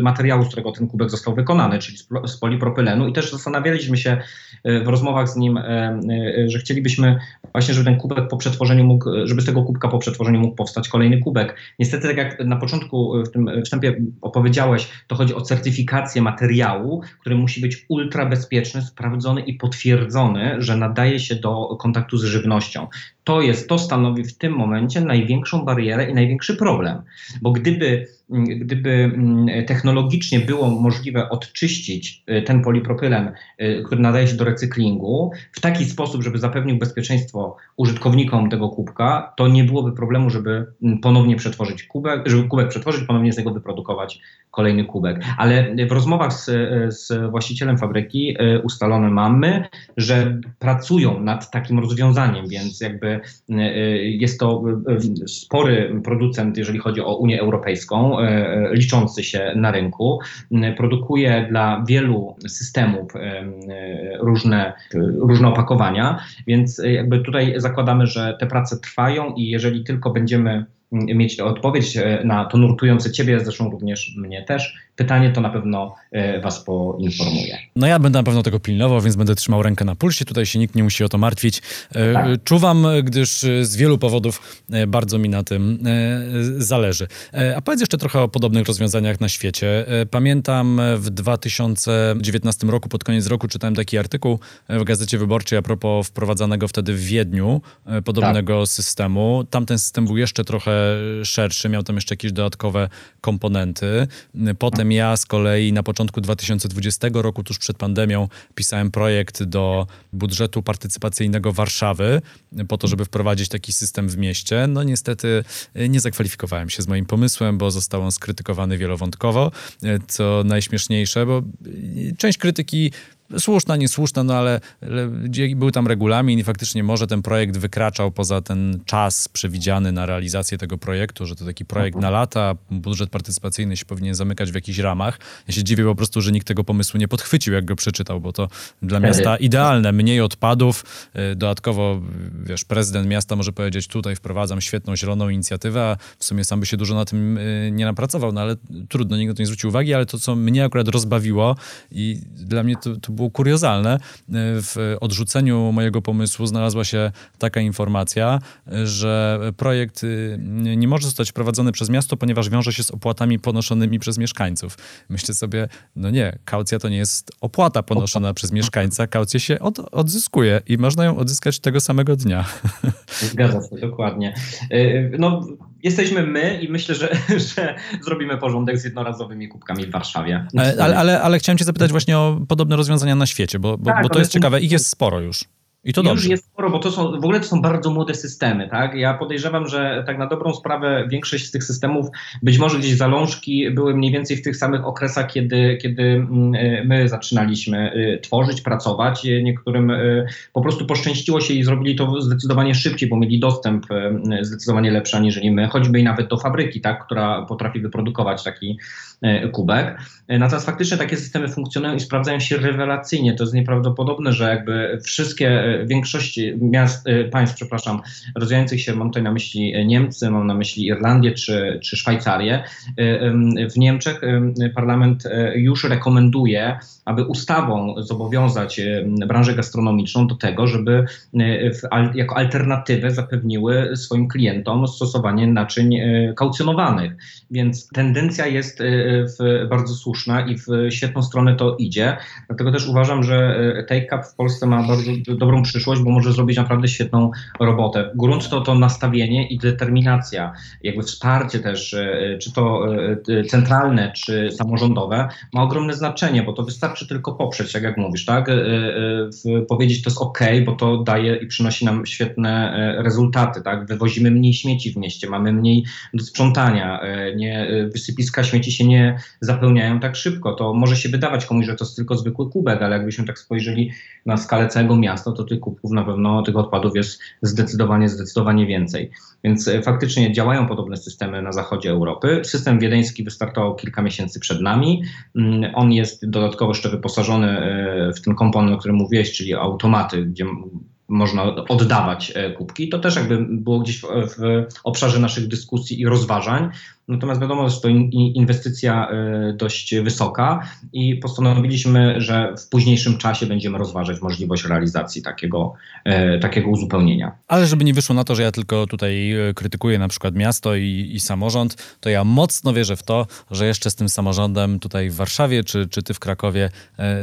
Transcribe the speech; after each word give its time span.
materiału, 0.02 0.44
z 0.44 0.46
którego 0.46 0.72
ten 0.72 0.86
kubek 0.86 1.10
został 1.10 1.34
wykonany, 1.34 1.78
czyli 1.78 1.98
z 2.26 2.36
polipropylenu 2.36 3.08
i 3.08 3.12
też 3.12 3.30
zastanawialiśmy 3.30 3.96
się 3.96 4.16
w 4.64 4.88
rozmowach 4.92 5.28
z 5.28 5.36
nim, 5.36 5.56
e, 5.56 5.62
e, 5.62 6.48
że 6.48 6.58
chcielibyśmy 6.58 7.18
właśnie, 7.52 7.74
żeby 7.74 7.84
ten 7.84 8.00
kubek 8.00 8.28
po 8.28 8.36
przetworzeniu 8.36 8.84
mógł, 8.84 9.10
żeby 9.24 9.40
z 9.40 9.46
tego 9.46 9.62
kubka 9.62 9.88
po 9.88 9.98
przetworzeniu 9.98 10.40
mógł 10.40 10.56
powstać 10.56 10.88
kolejny 10.88 11.18
kubek. 11.18 11.56
Niestety, 11.78 12.08
tak 12.08 12.16
jak 12.16 12.44
na 12.44 12.56
początku 12.56 13.24
w 13.26 13.30
tym 13.30 13.50
wstępie 13.64 13.96
opowiedziałeś, 14.20 14.88
to 15.06 15.16
chodzi 15.16 15.34
o 15.34 15.40
certyfikację 15.40 16.22
materiału, 16.22 17.02
który 17.20 17.36
musi 17.36 17.60
być 17.60 17.86
ultra 17.88 18.26
bezpieczny, 18.26 18.82
sprawdzony 18.82 19.40
i 19.40 19.54
potwierdzony, 19.54 20.54
że 20.58 20.76
nadaje 20.76 21.20
się 21.20 21.34
do 21.34 21.76
kontaktu 21.80 22.18
z 22.18 22.24
żywnością. 22.24 22.86
To 23.24 23.40
jest, 23.40 23.68
to 23.68 23.78
stanowi 23.78 24.24
w 24.24 24.38
tym 24.38 24.52
momencie 24.52 25.00
największą 25.00 25.64
barierę 25.64 26.10
i 26.10 26.14
największy 26.14 26.56
problem, 26.56 27.02
bo 27.42 27.52
gdyby 27.52 28.06
gdyby 28.32 28.90
mm, 28.90 29.66
technologicznie 29.66 30.40
było 30.40 30.70
możliwe 30.70 31.28
odczyścić 31.28 32.22
y, 32.30 32.42
ten 32.42 32.62
polipropylen, 32.62 33.32
y, 33.60 33.82
który 33.86 34.00
nadaje 34.00 34.26
się 34.26 34.36
do 34.36 34.44
recyklingu, 34.44 35.30
w 35.52 35.60
taki 35.60 35.84
sposób, 35.84 36.22
żeby 36.22 36.38
zapewnił 36.38 36.78
bezpieczeństwo 36.78 37.56
użytkownikom 37.76 38.50
tego 38.50 38.68
kubka, 38.68 39.32
to 39.36 39.48
nie 39.48 39.64
byłoby 39.64 39.92
problemu, 39.92 40.30
żeby 40.30 40.66
mm, 40.82 40.98
ponownie 40.98 41.36
przetworzyć 41.36 41.82
kubek, 41.82 42.28
żeby 42.28 42.48
kubek 42.48 42.68
przetworzyć, 42.68 43.04
ponownie 43.04 43.32
z 43.32 43.38
niego 43.38 43.50
wyprodukować 43.50 44.20
kolejny 44.50 44.84
kubek. 44.84 45.24
Ale 45.38 45.74
w 45.88 45.92
rozmowach 45.92 46.32
z, 46.32 46.44
z 46.94 47.30
właścicielem 47.30 47.78
fabryki 47.78 48.36
y, 48.42 48.62
ustalone 48.62 49.10
mamy, 49.10 49.64
że 49.96 50.40
pracują 50.58 51.20
nad 51.20 51.50
takim 51.50 51.78
rozwiązaniem, 51.78 52.48
więc 52.48 52.80
jakby 52.80 53.11
jest 54.02 54.40
to 54.40 54.62
spory 55.26 56.00
producent, 56.04 56.56
jeżeli 56.56 56.78
chodzi 56.78 57.00
o 57.00 57.16
Unię 57.16 57.40
Europejską, 57.40 58.16
liczący 58.72 59.24
się 59.24 59.52
na 59.56 59.70
rynku. 59.70 60.18
Produkuje 60.76 61.46
dla 61.50 61.84
wielu 61.88 62.36
systemów 62.48 63.12
różne, 64.20 64.72
różne 65.18 65.48
opakowania, 65.48 66.18
więc 66.46 66.82
jakby 66.84 67.20
tutaj 67.20 67.54
zakładamy, 67.56 68.06
że 68.06 68.36
te 68.40 68.46
prace 68.46 68.78
trwają 68.78 69.34
i 69.34 69.50
jeżeli 69.50 69.84
tylko 69.84 70.10
będziemy 70.10 70.64
mieć 70.92 71.40
odpowiedź 71.40 71.96
e, 71.96 72.22
na 72.24 72.44
to 72.44 72.58
nurtujące 72.58 73.12
Ciebie, 73.12 73.40
zresztą 73.44 73.70
również 73.70 74.14
mnie 74.16 74.42
też, 74.42 74.74
pytanie, 74.96 75.30
to 75.30 75.40
na 75.40 75.50
pewno 75.50 75.94
e, 76.10 76.40
Was 76.40 76.64
poinformuje. 76.64 77.58
No 77.76 77.86
ja 77.86 77.98
będę 77.98 78.18
na 78.18 78.22
pewno 78.22 78.42
tego 78.42 78.60
pilnował, 78.60 79.00
więc 79.00 79.16
będę 79.16 79.34
trzymał 79.34 79.62
rękę 79.62 79.84
na 79.84 79.94
pulsie. 79.94 80.24
Tutaj 80.24 80.46
się 80.46 80.58
nikt 80.58 80.74
nie 80.74 80.82
musi 80.82 81.04
o 81.04 81.08
to 81.08 81.18
martwić. 81.18 81.62
E, 81.94 82.12
tak. 82.12 82.26
Czuwam, 82.44 82.86
gdyż 83.02 83.46
z 83.62 83.76
wielu 83.76 83.98
powodów 83.98 84.62
bardzo 84.88 85.18
mi 85.18 85.28
na 85.28 85.42
tym 85.42 85.78
zależy. 86.58 87.06
A 87.56 87.60
powiedz 87.60 87.80
jeszcze 87.80 87.98
trochę 87.98 88.20
o 88.20 88.28
podobnych 88.28 88.66
rozwiązaniach 88.66 89.20
na 89.20 89.28
świecie. 89.28 89.86
Pamiętam 90.10 90.80
w 90.96 91.10
2019 91.10 92.66
roku, 92.66 92.88
pod 92.88 93.04
koniec 93.04 93.26
roku, 93.26 93.48
czytałem 93.48 93.74
taki 93.74 93.98
artykuł 93.98 94.38
w 94.68 94.84
Gazecie 94.84 95.18
Wyborczej 95.18 95.58
a 95.58 95.62
propos 95.62 96.08
wprowadzanego 96.08 96.68
wtedy 96.68 96.92
w 96.92 97.00
Wiedniu 97.00 97.60
podobnego 98.04 98.60
tak. 98.60 98.68
systemu. 98.68 99.44
Tamten 99.50 99.78
system 99.78 100.06
był 100.06 100.16
jeszcze 100.16 100.44
trochę 100.44 100.81
szerszy, 101.24 101.68
miał 101.68 101.82
tam 101.82 101.96
jeszcze 101.96 102.12
jakieś 102.12 102.32
dodatkowe 102.32 102.88
komponenty. 103.20 104.06
Potem 104.58 104.92
ja 104.92 105.16
z 105.16 105.26
kolei 105.26 105.72
na 105.72 105.82
początku 105.82 106.20
2020 106.20 107.08
roku, 107.12 107.44
tuż 107.44 107.58
przed 107.58 107.76
pandemią, 107.76 108.28
pisałem 108.54 108.90
projekt 108.90 109.42
do 109.42 109.86
budżetu 110.12 110.62
partycypacyjnego 110.62 111.52
Warszawy 111.52 112.22
po 112.68 112.78
to, 112.78 112.88
żeby 112.88 113.04
wprowadzić 113.04 113.48
taki 113.48 113.72
system 113.72 114.08
w 114.08 114.16
mieście. 114.16 114.66
No 114.66 114.82
niestety 114.82 115.44
nie 115.88 116.00
zakwalifikowałem 116.00 116.70
się 116.70 116.82
z 116.82 116.88
moim 116.88 117.06
pomysłem, 117.06 117.58
bo 117.58 117.70
został 117.70 118.02
on 118.02 118.12
skrytykowany 118.12 118.78
wielowątkowo, 118.78 119.50
co 120.08 120.42
najśmieszniejsze, 120.44 121.26
bo 121.26 121.42
część 122.18 122.38
krytyki 122.38 122.92
słuszna, 123.38 123.76
niesłuszna, 123.76 124.24
no 124.24 124.34
ale, 124.34 124.60
był 125.56 125.70
tam 125.70 125.86
regulamin 125.86 126.38
i 126.38 126.44
faktycznie 126.44 126.82
może 126.82 127.06
ten 127.06 127.22
projekt 127.22 127.56
wykraczał 127.56 128.10
poza 128.10 128.40
ten 128.40 128.80
czas 128.84 129.28
przewidziany 129.28 129.92
na 129.92 130.06
realizację 130.06 130.58
tego 130.58 130.78
projektu, 130.78 131.26
że 131.26 131.36
to 131.36 131.44
taki 131.44 131.64
projekt 131.64 131.98
na 131.98 132.10
lata, 132.10 132.54
budżet 132.70 133.10
partycypacyjny 133.10 133.76
się 133.76 133.84
powinien 133.84 134.14
zamykać 134.14 134.52
w 134.52 134.54
jakichś 134.54 134.78
ramach. 134.78 135.18
Ja 135.48 135.54
się 135.54 135.64
dziwię 135.64 135.84
po 135.84 135.94
prostu, 135.94 136.20
że 136.20 136.32
nikt 136.32 136.46
tego 136.46 136.64
pomysłu 136.64 137.00
nie 137.00 137.08
podchwycił, 137.08 137.54
jak 137.54 137.64
go 137.64 137.76
przeczytał, 137.76 138.20
bo 138.20 138.32
to 138.32 138.48
dla 138.82 139.00
miasta 139.00 139.36
idealne, 139.36 139.92
mniej 139.92 140.20
odpadów, 140.20 140.84
y, 141.32 141.36
dodatkowo, 141.36 142.00
wiesz, 142.44 142.64
prezydent 142.64 143.08
miasta 143.08 143.36
może 143.36 143.52
powiedzieć, 143.52 143.86
tutaj 143.88 144.16
wprowadzam 144.16 144.60
świetną 144.60 144.96
zieloną 144.96 145.28
inicjatywę, 145.28 145.82
a 145.82 145.96
w 146.18 146.24
sumie 146.24 146.44
sam 146.44 146.60
by 146.60 146.66
się 146.66 146.76
dużo 146.76 146.94
na 146.94 147.04
tym 147.04 147.38
nie 147.70 147.84
napracował, 147.84 148.32
no 148.32 148.40
ale 148.40 148.56
trudno, 148.88 149.16
nikt 149.16 149.28
na 149.28 149.34
to 149.34 149.42
nie 149.42 149.46
zwrócił 149.46 149.70
uwagi, 149.70 149.94
ale 149.94 150.06
to, 150.06 150.18
co 150.18 150.36
mnie 150.36 150.64
akurat 150.64 150.88
rozbawiło 150.88 151.56
i 151.90 152.20
dla 152.36 152.62
mnie 152.62 152.76
to, 152.76 152.96
to 152.96 153.12
było 153.12 153.21
było 153.22 153.30
kuriozalne. 153.30 153.98
W 154.62 154.96
odrzuceniu 155.00 155.72
mojego 155.72 156.02
pomysłu 156.02 156.46
znalazła 156.46 156.84
się 156.84 157.12
taka 157.38 157.60
informacja, 157.60 158.38
że 158.84 159.40
projekt 159.56 160.02
nie 160.76 160.88
może 160.88 161.04
zostać 161.04 161.32
prowadzony 161.32 161.72
przez 161.72 161.90
miasto, 161.90 162.16
ponieważ 162.16 162.50
wiąże 162.50 162.72
się 162.72 162.82
z 162.82 162.90
opłatami 162.90 163.38
ponoszonymi 163.38 163.98
przez 163.98 164.18
mieszkańców. 164.18 164.78
Myślę 165.08 165.34
sobie, 165.34 165.68
no 165.96 166.10
nie, 166.10 166.38
kaucja 166.44 166.78
to 166.78 166.88
nie 166.88 166.96
jest 166.96 167.30
opłata 167.40 167.82
ponoszona 167.82 168.34
przez 168.34 168.52
mieszkańca, 168.52 169.06
kaucję 169.06 169.40
się 169.40 169.58
od, 169.60 169.78
odzyskuje 169.78 170.60
i 170.66 170.78
można 170.78 171.04
ją 171.04 171.16
odzyskać 171.16 171.60
tego 171.60 171.80
samego 171.80 172.16
dnia. 172.16 172.44
Zgadza 173.32 173.60
się, 173.60 173.76
dokładnie. 173.80 174.34
No, 175.18 175.40
jesteśmy 175.82 176.22
my 176.22 176.58
i 176.62 176.68
myślę, 176.68 176.94
że, 176.94 177.16
że 177.54 177.74
zrobimy 178.02 178.38
porządek 178.38 178.78
z 178.78 178.84
jednorazowymi 178.84 179.48
kubkami 179.48 179.86
w 179.86 179.90
Warszawie. 179.90 180.46
Ale, 180.58 180.74
ale, 180.80 180.96
ale, 180.96 181.22
ale 181.22 181.38
chciałem 181.38 181.58
cię 181.58 181.64
zapytać 181.64 181.90
właśnie 181.90 182.18
o 182.18 182.40
podobne 182.48 182.76
rozwiązania 182.76 183.11
na 183.14 183.26
świecie, 183.26 183.58
bo, 183.58 183.78
bo, 183.78 183.90
tak, 183.90 184.02
bo 184.02 184.08
to 184.08 184.18
jest 184.18 184.32
ciekawe. 184.32 184.60
Ich 184.60 184.72
jest 184.72 184.86
sporo 184.86 185.20
już. 185.20 185.44
I 185.84 185.92
to 185.92 186.02
dobrze. 186.02 186.22
Już 186.22 186.30
jest 186.30 186.44
sporo, 186.44 186.70
bo 186.70 186.78
to 186.78 186.90
są, 186.90 187.10
w 187.10 187.24
ogóle 187.24 187.40
to 187.40 187.46
są 187.46 187.62
bardzo 187.62 187.90
młode 187.90 188.14
systemy, 188.14 188.68
tak? 188.68 188.94
Ja 188.94 189.14
podejrzewam, 189.14 189.68
że 189.68 190.04
tak 190.06 190.18
na 190.18 190.26
dobrą 190.26 190.54
sprawę 190.54 191.06
większość 191.08 191.46
z 191.46 191.50
tych 191.50 191.64
systemów, 191.64 192.06
być 192.42 192.58
może 192.58 192.78
gdzieś 192.78 192.96
zalążki 192.96 193.70
były 193.70 193.94
mniej 193.94 194.12
więcej 194.12 194.36
w 194.36 194.42
tych 194.42 194.56
samych 194.56 194.86
okresach, 194.86 195.32
kiedy, 195.32 195.78
kiedy 195.82 196.02
mm, 196.02 196.54
e, 196.54 196.84
my 196.84 197.08
zaczynaliśmy 197.08 197.92
e, 197.92 198.18
tworzyć, 198.18 198.60
pracować. 198.60 199.26
Niektórym 199.42 199.90
e, 199.90 200.26
po 200.52 200.60
prostu 200.60 200.86
poszczęściło 200.86 201.40
się 201.40 201.54
i 201.54 201.64
zrobili 201.64 201.96
to 201.96 202.20
zdecydowanie 202.20 202.74
szybciej, 202.74 203.08
bo 203.08 203.16
mieli 203.16 203.40
dostęp 203.40 203.86
zdecydowanie 204.40 204.90
lepszy 204.90 205.16
aniżeli 205.16 205.50
my, 205.50 205.68
choćby 205.68 206.00
i 206.00 206.04
nawet 206.04 206.28
do 206.28 206.36
fabryki, 206.36 206.80
tak? 206.80 207.04
Która 207.04 207.42
potrafi 207.42 207.80
wyprodukować 207.80 208.44
taki 208.44 208.78
kubek. 209.52 209.98
Natomiast 210.28 210.66
faktycznie 210.66 210.96
takie 210.96 211.16
systemy 211.16 211.48
funkcjonują 211.48 211.94
i 211.94 212.00
sprawdzają 212.00 212.40
się 212.40 212.56
rewelacyjnie. 212.56 213.34
To 213.34 213.44
jest 213.44 213.54
nieprawdopodobne, 213.54 214.32
że 214.32 214.48
jakby 214.48 214.98
wszystkie 215.04 215.71
większości 215.86 216.52
miast, 216.60 217.08
y, 217.08 217.28
państw, 217.32 217.56
przepraszam, 217.56 218.00
rozwijających 218.36 218.80
się, 218.80 218.94
mam 218.94 219.08
tutaj 219.08 219.22
na 219.22 219.32
myśli 219.32 219.86
Niemcy, 219.86 220.30
mam 220.30 220.46
na 220.46 220.54
myśli 220.54 220.86
Irlandię 220.86 221.32
czy, 221.32 221.80
czy 221.82 221.96
Szwajcarię. 221.96 222.64
Y, 223.00 223.68
w 223.70 223.76
Niemczech 223.76 224.20
parlament 224.74 225.26
y, 225.26 225.52
już 225.56 225.84
rekomenduje, 225.84 226.78
aby 227.04 227.24
ustawą 227.24 227.94
zobowiązać 227.98 228.80
branżę 229.26 229.54
gastronomiczną 229.54 230.26
do 230.26 230.34
tego, 230.34 230.66
żeby 230.66 231.04
jako 232.14 232.36
alternatywę 232.36 233.10
zapewniły 233.10 233.96
swoim 233.96 234.28
klientom 234.28 234.88
stosowanie 234.88 235.46
naczyń 235.46 235.96
kaucjonowanych. 236.36 237.12
Więc 237.50 237.88
tendencja 237.88 238.46
jest 238.46 238.82
bardzo 239.70 239.94
słuszna 239.94 240.40
i 240.40 240.58
w 240.58 240.66
świetną 240.90 241.22
stronę 241.22 241.56
to 241.56 241.76
idzie. 241.76 242.16
Dlatego 242.46 242.72
też 242.72 242.88
uważam, 242.88 243.22
że 243.22 243.56
Take 243.88 244.16
Up 244.16 244.24
w 244.32 244.34
Polsce 244.34 244.66
ma 244.66 244.82
bardzo 244.82 245.10
dobrą 245.28 245.62
przyszłość, 245.62 246.02
bo 246.02 246.10
może 246.10 246.32
zrobić 246.32 246.56
naprawdę 246.56 246.88
świetną 246.88 247.30
robotę. 247.60 248.10
Grunt 248.14 248.48
to 248.48 248.60
to 248.60 248.74
nastawienie 248.74 249.48
i 249.48 249.58
determinacja, 249.58 250.52
jakby 250.82 251.02
wsparcie 251.02 251.58
też, 251.58 251.94
e, 251.94 252.38
czy 252.38 252.52
to 252.52 252.86
e, 253.28 253.44
centralne, 253.44 254.12
czy 254.12 254.50
samorządowe, 254.50 255.28
ma 255.52 255.62
ogromne 255.62 255.94
znaczenie, 255.94 256.42
bo 256.42 256.52
to 256.52 256.62
wystarczy 256.62 256.91
tylko 257.00 257.32
poprzeć, 257.32 257.72
tak 257.72 257.82
jak 257.82 257.96
mówisz, 257.96 258.24
tak? 258.24 258.48
E, 258.48 258.54
powiedzieć 259.68 260.02
to 260.02 260.10
jest 260.10 260.22
ok, 260.22 260.38
bo 260.66 260.72
to 260.72 261.02
daje 261.02 261.36
i 261.36 261.46
przynosi 261.46 261.84
nam 261.84 262.06
świetne 262.06 262.74
rezultaty, 262.98 263.62
tak? 263.62 263.86
Wywozimy 263.86 264.30
mniej 264.30 264.54
śmieci 264.54 264.92
w 264.92 264.96
mieście, 264.96 265.30
mamy 265.30 265.52
mniej 265.52 265.84
do 266.14 266.24
sprzątania, 266.24 267.00
nie, 267.36 267.68
wysypiska 267.92 268.44
śmieci 268.44 268.72
się 268.72 268.86
nie 268.86 269.18
zapełniają 269.40 270.00
tak 270.00 270.16
szybko. 270.16 270.52
To 270.52 270.74
może 270.74 270.96
się 270.96 271.08
wydawać 271.08 271.46
komuś, 271.46 271.66
że 271.66 271.74
to 271.74 271.84
jest 271.84 271.96
tylko 271.96 272.16
zwykły 272.16 272.50
kubek, 272.50 272.82
ale 272.82 272.96
jakbyśmy 272.96 273.24
tak 273.24 273.38
spojrzeli 273.38 273.90
na 274.26 274.36
skalę 274.36 274.68
całego 274.68 274.96
miasta, 274.96 275.32
to 275.32 275.44
tych 275.44 275.60
kubków 275.60 275.90
na 275.90 276.04
pewno 276.04 276.42
tych 276.42 276.56
odpadów 276.56 276.96
jest 276.96 277.20
zdecydowanie, 277.42 278.08
zdecydowanie 278.08 278.66
więcej. 278.66 279.10
Więc 279.44 279.68
e, 279.68 279.82
faktycznie 279.82 280.32
działają 280.32 280.68
podobne 280.68 280.96
systemy 280.96 281.42
na 281.42 281.52
zachodzie 281.52 281.90
Europy. 281.90 282.40
System 282.44 282.78
wiedeński 282.78 283.24
wystartował 283.24 283.76
kilka 283.76 284.02
miesięcy 284.02 284.40
przed 284.40 284.60
nami. 284.60 285.02
Mm, 285.36 285.74
on 285.74 285.92
jest 285.92 286.30
dodatkowo 286.30 286.74
jeszcze 286.82 286.96
wyposażony 286.96 287.48
e, 287.48 288.12
w 288.12 288.20
ten 288.20 288.34
komponent, 288.34 288.74
o 288.74 288.78
którym 288.78 288.96
mówiłeś, 288.96 289.32
czyli 289.32 289.54
automaty, 289.54 290.24
gdzie 290.24 290.44
można 291.08 291.42
oddawać 291.54 292.32
e, 292.34 292.50
kubki. 292.50 292.88
To 292.88 292.98
też 292.98 293.16
jakby 293.16 293.46
było 293.50 293.78
gdzieś 293.78 294.00
w, 294.00 294.06
w 294.06 294.40
obszarze 294.84 295.18
naszych 295.18 295.48
dyskusji 295.48 296.00
i 296.00 296.06
rozważań. 296.06 296.70
Natomiast 297.12 297.40
wiadomo, 297.40 297.68
że 297.68 297.80
to 297.80 297.88
inwestycja 298.34 299.08
y, 299.50 299.52
dość 299.52 299.94
wysoka 300.02 300.68
i 300.92 301.16
postanowiliśmy, 301.16 302.20
że 302.20 302.54
w 302.58 302.68
późniejszym 302.68 303.18
czasie 303.18 303.46
będziemy 303.46 303.78
rozważać 303.78 304.20
możliwość 304.20 304.64
realizacji 304.64 305.22
takiego, 305.22 305.72
y, 306.36 306.38
takiego 306.40 306.70
uzupełnienia. 306.70 307.32
Ale 307.48 307.66
żeby 307.66 307.84
nie 307.84 307.94
wyszło 307.94 308.14
na 308.14 308.24
to, 308.24 308.34
że 308.34 308.42
ja 308.42 308.52
tylko 308.52 308.86
tutaj 308.86 309.32
y, 309.50 309.54
krytykuję 309.54 309.98
na 309.98 310.08
przykład 310.08 310.34
miasto 310.34 310.76
i, 310.76 311.10
i 311.12 311.20
samorząd, 311.20 311.96
to 312.00 312.10
ja 312.10 312.24
mocno 312.24 312.72
wierzę 312.72 312.96
w 312.96 313.02
to, 313.02 313.26
że 313.50 313.66
jeszcze 313.66 313.90
z 313.90 313.94
tym 313.94 314.08
samorządem 314.08 314.78
tutaj 314.78 315.10
w 315.10 315.14
Warszawie 315.14 315.64
czy, 315.64 315.88
czy 315.88 316.02
ty 316.02 316.14
w 316.14 316.18
Krakowie 316.18 316.70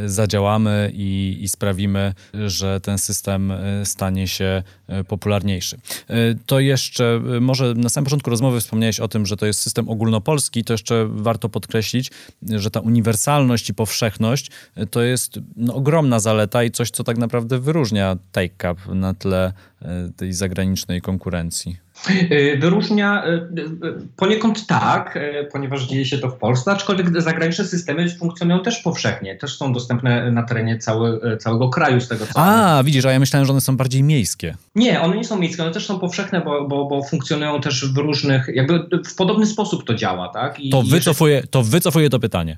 zadziałamy 0.05 0.91
i, 0.93 1.37
i 1.41 1.49
sprawimy, 1.49 2.13
że 2.33 2.81
ten 2.81 2.97
system 2.97 3.53
stanie 3.83 4.27
się 4.27 4.63
popularniejszy. 5.07 5.77
To 6.45 6.59
jeszcze 6.59 7.21
może 7.41 7.73
na 7.73 7.89
samym 7.89 8.05
początku 8.05 8.29
rozmowy 8.29 8.59
wspomniałeś 8.59 8.99
o 8.99 9.07
tym, 9.07 9.25
że 9.25 9.37
to 9.37 9.45
jest 9.45 9.59
system 9.59 9.78
ogólnopolski, 9.87 10.63
to 10.63 10.73
jeszcze 10.73 11.07
warto 11.09 11.49
podkreślić, 11.49 12.11
że 12.43 12.71
ta 12.71 12.79
uniwersalność 12.79 13.69
i 13.69 13.73
powszechność 13.73 14.51
to 14.91 15.01
jest 15.01 15.39
no, 15.55 15.75
ogromna 15.75 16.19
zaleta 16.19 16.63
i 16.63 16.71
coś, 16.71 16.91
co 16.91 17.03
tak 17.03 17.17
naprawdę 17.17 17.59
wyróżnia 17.59 18.17
Take 18.31 18.71
Up 18.71 18.95
na 18.95 19.13
tle 19.13 19.53
e, 19.81 20.09
tej 20.15 20.33
zagranicznej 20.33 21.01
konkurencji. 21.01 21.88
Y, 22.31 22.57
wyróżnia 22.61 23.27
y, 23.27 23.29
y, 23.29 24.07
poniekąd 24.15 24.67
tak, 24.67 25.19
ponieważ 25.51 25.87
dzieje 25.87 26.05
się 26.05 26.17
to 26.17 26.29
w 26.29 26.37
Polsce, 26.37 26.71
aczkolwiek 26.71 27.21
zagraniczne 27.21 27.65
systemy 27.65 28.09
funkcjonują 28.09 28.59
też 28.59 28.79
powszechnie, 28.79 29.35
też 29.35 29.57
są 29.57 29.73
dostępne 29.73 30.31
na 30.31 30.43
terenie 30.43 30.77
cały, 30.77 31.37
całego 31.37 31.69
kraju 31.69 32.01
z 32.01 32.07
tego 32.07 32.25
co. 32.25 32.39
A, 32.39 32.73
one... 32.73 32.83
widzisz, 32.83 33.05
a 33.05 33.11
ja 33.11 33.19
myślałem, 33.19 33.45
że 33.45 33.51
one 33.51 33.61
są 33.61 33.77
bardziej 33.77 34.03
miejskie. 34.03 34.55
Nie, 34.75 35.01
one 35.01 35.17
nie 35.17 35.23
są 35.23 35.39
miejskie, 35.39 35.63
one 35.63 35.71
też 35.71 35.85
są 35.85 35.99
powszechne, 35.99 36.41
bo, 36.41 36.67
bo, 36.67 36.85
bo 36.85 37.03
funkcjonują 37.03 37.61
też 37.61 37.93
w 37.93 37.97
różnych, 37.97 38.49
jakby 38.53 39.01
w 39.05 39.15
podobny 39.15 39.45
sposób 39.45 39.83
to 39.85 39.95
działa, 39.95 40.29
tak? 40.29 40.59
I, 40.59 40.69
to, 40.69 40.81
wycofuję, 40.81 41.43
to 41.51 41.63
wycofuję 41.63 42.09
to 42.09 42.19
pytanie. 42.19 42.57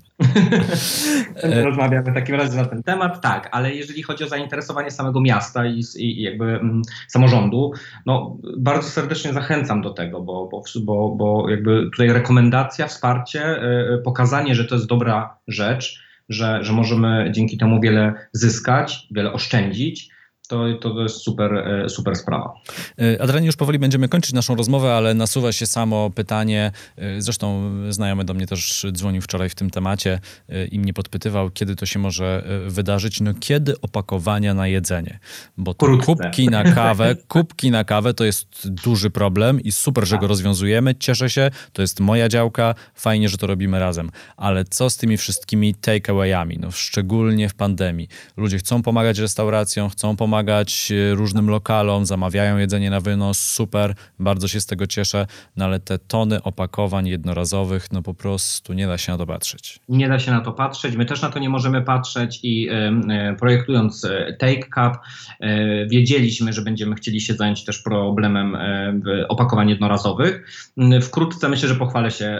Rozmawiamy 1.63 2.11
w 2.11 2.13
takim 2.13 2.35
razie 2.35 2.55
na 2.55 2.65
ten 2.65 2.83
temat, 2.83 3.21
tak, 3.21 3.49
ale 3.51 3.75
jeżeli 3.75 4.03
chodzi 4.03 4.23
o 4.23 4.27
zainteresowanie 4.27 4.91
samego 4.91 5.21
miasta 5.21 5.65
i, 5.65 5.83
i 5.95 6.21
jakby 6.21 6.45
mm, 6.45 6.81
samorządu, 7.07 7.71
no 8.05 8.37
bardzo 8.57 8.89
serdecznie 8.89 9.30
zachęcam 9.31 9.81
do 9.81 9.89
tego, 9.89 10.21
bo, 10.21 10.49
bo, 10.51 10.63
bo, 10.81 11.15
bo 11.15 11.49
jakby 11.49 11.83
tutaj 11.83 12.13
rekomendacja, 12.13 12.87
wsparcie, 12.87 13.43
e, 13.43 13.61
e, 13.93 13.97
pokazanie, 13.97 14.55
że 14.55 14.65
to 14.65 14.75
jest 14.75 14.87
dobra 14.87 15.37
rzecz, 15.47 16.03
że, 16.29 16.63
że 16.63 16.73
możemy 16.73 17.31
dzięki 17.31 17.57
temu 17.57 17.81
wiele 17.81 18.13
zyskać, 18.33 19.07
wiele 19.11 19.33
oszczędzić 19.33 20.09
to, 20.51 20.89
to 20.93 21.03
jest 21.03 21.17
super, 21.17 21.53
e, 21.53 21.89
super 21.89 22.15
sprawa. 22.15 22.53
E, 22.99 23.21
Adrianie, 23.21 23.45
już 23.45 23.55
powoli 23.55 23.79
będziemy 23.79 24.07
kończyć 24.09 24.33
naszą 24.33 24.55
rozmowę, 24.55 24.93
ale 24.93 25.13
nasuwa 25.13 25.51
się 25.51 25.65
samo 25.65 26.09
pytanie, 26.09 26.71
e, 26.97 27.21
zresztą 27.21 27.71
znajomy 27.89 28.25
do 28.25 28.33
mnie 28.33 28.47
też 28.47 28.85
dzwonił 28.91 29.21
wczoraj 29.21 29.49
w 29.49 29.55
tym 29.55 29.69
temacie 29.69 30.19
i 30.71 30.79
mnie 30.79 30.93
podpytywał, 30.93 31.49
kiedy 31.49 31.75
to 31.75 31.85
się 31.85 31.99
może 31.99 32.43
wydarzyć. 32.67 33.21
No 33.21 33.33
kiedy 33.39 33.81
opakowania 33.81 34.53
na 34.53 34.67
jedzenie? 34.67 35.19
Bo 35.57 35.75
kubki 35.75 36.49
na 36.49 36.63
kawę, 36.63 37.15
kubki 37.27 37.71
na 37.71 37.83
kawę 37.83 38.13
to 38.13 38.23
jest 38.23 38.69
duży 38.69 39.09
problem 39.09 39.61
i 39.61 39.71
super, 39.71 40.07
że 40.07 40.15
go 40.15 40.21
tak. 40.21 40.29
rozwiązujemy. 40.29 40.95
Cieszę 40.95 41.29
się, 41.29 41.51
to 41.73 41.81
jest 41.81 41.99
moja 41.99 42.29
działka, 42.29 42.75
fajnie, 42.95 43.29
że 43.29 43.37
to 43.37 43.47
robimy 43.47 43.79
razem. 43.79 44.09
Ale 44.37 44.65
co 44.65 44.89
z 44.89 44.97
tymi 44.97 45.17
wszystkimi 45.17 45.75
takeawayami? 45.75 46.57
No 46.59 46.71
szczególnie 46.71 47.49
w 47.49 47.53
pandemii. 47.53 48.07
Ludzie 48.37 48.57
chcą 48.57 48.81
pomagać 48.81 49.19
restauracjom, 49.19 49.89
chcą 49.89 50.15
pomagać 50.15 50.40
pomagać 50.41 50.91
e, 50.91 51.15
różnym 51.15 51.49
lokalom, 51.49 52.05
zamawiają 52.05 52.57
jedzenie 52.57 52.89
na 52.89 52.99
wynos, 52.99 53.39
super, 53.39 53.93
bardzo 54.19 54.47
się 54.47 54.61
z 54.61 54.65
tego 54.65 54.87
cieszę, 54.87 55.27
no 55.57 55.65
ale 55.65 55.79
te 55.79 55.99
tony 55.99 56.43
opakowań 56.43 57.07
jednorazowych, 57.07 57.91
no 57.91 58.01
po 58.01 58.13
prostu 58.13 58.73
nie 58.73 58.87
da 58.87 58.97
się 58.97 59.11
na 59.11 59.17
to 59.17 59.25
patrzeć. 59.25 59.79
Nie 59.89 60.09
da 60.09 60.19
się 60.19 60.31
na 60.31 60.41
to 60.41 60.51
patrzeć, 60.51 60.95
my 60.95 61.05
też 61.05 61.21
na 61.21 61.29
to 61.29 61.39
nie 61.39 61.49
możemy 61.49 61.81
patrzeć 61.81 62.39
i 62.43 62.69
y, 62.69 63.35
projektując 63.39 64.07
Take 64.39 64.61
Cup 64.61 65.01
y, 65.43 65.87
wiedzieliśmy, 65.89 66.53
że 66.53 66.61
będziemy 66.61 66.95
chcieli 66.95 67.21
się 67.21 67.33
zająć 67.33 67.65
też 67.65 67.81
problemem 67.81 68.55
y, 68.55 69.27
opakowań 69.27 69.69
jednorazowych. 69.69 70.45
Wkrótce 71.01 71.49
myślę, 71.49 71.69
że 71.69 71.75
pochwalę 71.75 72.11
się 72.11 72.39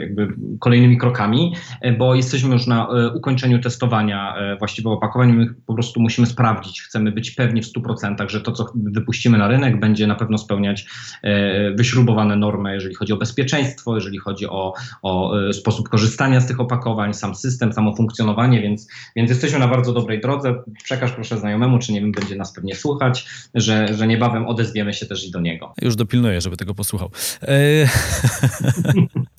jakby 0.00 0.28
kolejnymi 0.58 0.98
krokami, 0.98 1.54
bo 1.98 2.14
jesteśmy 2.14 2.52
już 2.52 2.66
na 2.66 2.88
ukończeniu 3.14 3.58
testowania 3.58 4.34
właściwego 4.58 4.92
opakowań, 4.92 5.32
my 5.32 5.54
po 5.66 5.74
prostu 5.74 6.00
musimy 6.00 6.26
sprawdzić 6.26 6.69
sprawdzić, 6.70 6.82
chcemy 6.82 7.12
być 7.12 7.30
pewni 7.30 7.62
w 7.62 7.66
100%, 7.66 8.28
że 8.28 8.40
to, 8.40 8.52
co 8.52 8.72
wypuścimy 8.74 9.38
na 9.38 9.48
rynek, 9.48 9.80
będzie 9.80 10.06
na 10.06 10.14
pewno 10.14 10.38
spełniać 10.38 10.86
e, 11.22 11.74
wyśrubowane 11.74 12.36
normy, 12.36 12.74
jeżeli 12.74 12.94
chodzi 12.94 13.12
o 13.12 13.16
bezpieczeństwo, 13.16 13.94
jeżeli 13.94 14.18
chodzi 14.18 14.46
o, 14.46 14.74
o 15.02 15.40
e, 15.48 15.52
sposób 15.52 15.88
korzystania 15.88 16.40
z 16.40 16.46
tych 16.46 16.60
opakowań, 16.60 17.14
sam 17.14 17.34
system, 17.34 17.72
samo 17.72 17.96
funkcjonowanie, 17.96 18.62
więc, 18.62 18.88
więc 19.16 19.30
jesteśmy 19.30 19.58
na 19.58 19.68
bardzo 19.68 19.92
dobrej 19.92 20.20
drodze. 20.20 20.54
Przekaż 20.84 21.12
proszę 21.12 21.38
znajomemu, 21.38 21.78
czy 21.78 21.92
nie 21.92 22.00
wiem, 22.00 22.12
będzie 22.12 22.36
nas 22.36 22.52
pewnie 22.52 22.74
słuchać, 22.74 23.26
że, 23.54 23.94
że 23.94 24.06
niebawem 24.06 24.46
odezwiemy 24.46 24.94
się 24.94 25.06
też 25.06 25.26
i 25.26 25.30
do 25.30 25.40
niego. 25.40 25.74
Już 25.82 25.96
dopilnuję, 25.96 26.40
żeby 26.40 26.56
tego 26.56 26.74
posłuchał. 26.74 27.10
E... 27.42 27.88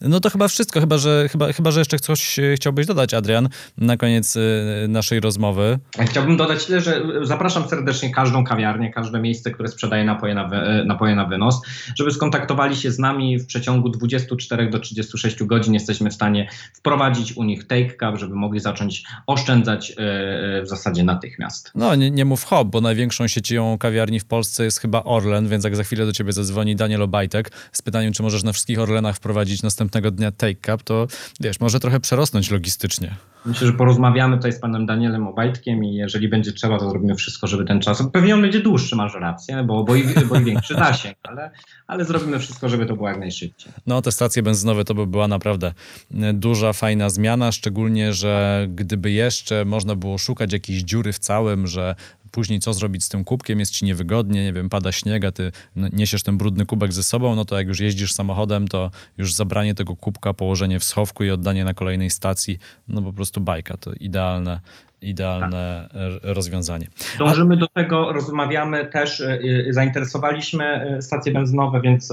no 0.11 0.19
to 0.19 0.29
chyba 0.29 0.47
wszystko, 0.47 0.79
chyba 0.79 0.97
że, 0.97 1.29
chyba, 1.31 1.53
chyba, 1.53 1.71
że 1.71 1.81
jeszcze 1.81 1.99
coś 1.99 2.39
chciałbyś 2.55 2.85
dodać, 2.85 3.13
Adrian, 3.13 3.49
na 3.77 3.97
koniec 3.97 4.37
naszej 4.87 5.19
rozmowy. 5.19 5.79
Chciałbym 5.99 6.37
dodać 6.37 6.65
tyle, 6.65 6.81
że 6.81 7.20
zapraszam 7.23 7.67
serdecznie 7.67 8.11
każdą 8.11 8.43
kawiarnię, 8.43 8.93
każde 8.93 9.19
miejsce, 9.19 9.51
które 9.51 9.69
sprzedaje 9.69 10.05
napoje 10.05 10.35
na, 10.35 10.47
wy, 10.47 10.83
napoje 10.85 11.15
na 11.15 11.25
wynos, 11.25 11.61
żeby 11.95 12.11
skontaktowali 12.11 12.75
się 12.75 12.91
z 12.91 12.99
nami 12.99 13.39
w 13.39 13.45
przeciągu 13.45 13.89
24 13.89 14.69
do 14.69 14.79
36 14.79 15.43
godzin. 15.43 15.73
Jesteśmy 15.73 16.09
w 16.09 16.13
stanie 16.13 16.49
wprowadzić 16.73 17.33
u 17.37 17.43
nich 17.43 17.67
take 17.67 17.89
cup, 17.89 18.19
żeby 18.19 18.35
mogli 18.35 18.59
zacząć 18.59 19.03
oszczędzać 19.27 19.91
e, 19.91 19.95
e, 20.57 20.61
w 20.61 20.67
zasadzie 20.67 21.03
natychmiast. 21.03 21.71
No, 21.75 21.95
nie, 21.95 22.11
nie 22.11 22.25
mów 22.25 22.43
hop, 22.43 22.67
bo 22.67 22.81
największą 22.81 23.27
siecią 23.27 23.77
kawiarni 23.77 24.19
w 24.19 24.25
Polsce 24.25 24.63
jest 24.63 24.79
chyba 24.79 25.03
Orlen, 25.03 25.47
więc 25.47 25.63
jak 25.63 25.75
za 25.75 25.83
chwilę 25.83 26.05
do 26.05 26.11
ciebie 26.13 26.33
zadzwoni 26.33 26.75
Daniel 26.75 27.01
Obajtek 27.01 27.51
z 27.71 27.81
pytaniem, 27.81 28.13
czy 28.13 28.23
możesz 28.23 28.43
na 28.43 28.53
wszystkich 28.53 28.79
Orlenach 28.79 29.15
wprowadzić 29.15 29.63
następnego 29.63 30.11
dnia 30.11 30.31
take 30.31 30.55
cup, 30.55 30.83
to 30.83 31.07
wiesz, 31.39 31.59
może 31.59 31.79
trochę 31.79 31.99
przerosnąć 31.99 32.51
logistycznie. 32.51 33.15
Myślę, 33.45 33.67
że 33.67 33.73
porozmawiamy 33.73 34.37
tutaj 34.37 34.53
z 34.53 34.59
panem 34.59 34.85
Danielem 34.85 35.27
Obajtkiem 35.27 35.83
i 35.83 35.95
jeżeli 35.95 36.29
będzie 36.29 36.51
trzeba, 36.51 36.79
to 36.79 36.89
zrobimy 36.89 37.15
wszystko, 37.15 37.47
żeby 37.47 37.65
ten 37.65 37.81
czas. 37.81 38.03
Pewnie 38.13 38.35
on 38.35 38.41
będzie 38.41 38.59
dłuższy, 38.59 38.95
masz 38.95 39.13
rację, 39.13 39.63
bo, 39.67 39.83
bo, 39.83 39.95
i, 39.95 40.03
bo 40.29 40.39
i 40.39 40.43
większy 40.43 40.73
zasięg, 40.73 41.17
ale, 41.23 41.51
ale 41.87 42.05
zrobimy 42.05 42.39
wszystko, 42.39 42.69
żeby 42.69 42.85
to 42.85 42.95
było 42.95 43.09
jak 43.09 43.19
najszybciej. 43.19 43.71
No, 43.87 44.01
te 44.01 44.11
stacje 44.11 44.43
benzynowe 44.43 44.85
to 44.85 44.93
by 44.93 45.07
była 45.07 45.27
naprawdę 45.27 45.73
duża, 46.33 46.73
fajna 46.73 47.09
zmiana, 47.09 47.51
szczególnie, 47.51 48.13
że 48.13 48.65
gdyby 48.69 49.11
jeszcze 49.11 49.65
można 49.65 49.95
było 49.95 50.17
szukać 50.17 50.53
jakiejś 50.53 50.81
dziury 50.83 51.13
w 51.13 51.19
całym, 51.19 51.67
że 51.67 51.95
później 52.31 52.59
co 52.59 52.73
zrobić 52.73 53.03
z 53.03 53.09
tym 53.09 53.23
kubkiem, 53.23 53.59
jest 53.59 53.71
ci 53.71 53.85
niewygodnie, 53.85 54.43
nie 54.43 54.53
wiem, 54.53 54.69
pada 54.69 54.91
śnieg, 54.91 55.25
a 55.25 55.31
ty 55.31 55.51
niesiesz 55.75 56.23
ten 56.23 56.37
brudny 56.37 56.65
kubek 56.65 56.93
ze 56.93 57.03
sobą, 57.03 57.35
no 57.35 57.45
to 57.45 57.57
jak 57.57 57.67
już 57.67 57.79
jeździsz 57.79 58.13
samochodem, 58.13 58.67
to 58.67 58.91
już 59.17 59.33
zabranie 59.33 59.75
tego 59.75 59.95
kubka, 59.95 60.33
położenie 60.33 60.79
w 60.79 60.83
schowku 60.83 61.23
i 61.23 61.29
oddanie 61.29 61.65
na 61.65 61.73
kolejnej 61.73 62.09
stacji, 62.09 62.59
no 62.87 63.01
po 63.01 63.13
prostu 63.13 63.41
bajka, 63.41 63.77
to 63.77 63.93
idealne 63.93 64.59
idealne 65.01 65.89
tak. 65.91 66.01
rozwiązanie. 66.23 66.87
Dążymy 67.19 67.57
do 67.57 67.67
tego, 67.67 68.13
rozmawiamy 68.13 68.85
też, 68.85 69.19
y, 69.19 69.39
y, 69.67 69.73
zainteresowaliśmy 69.73 70.95
y, 70.97 71.01
stacje 71.01 71.33
benzynowe, 71.33 71.81
więc 71.81 72.09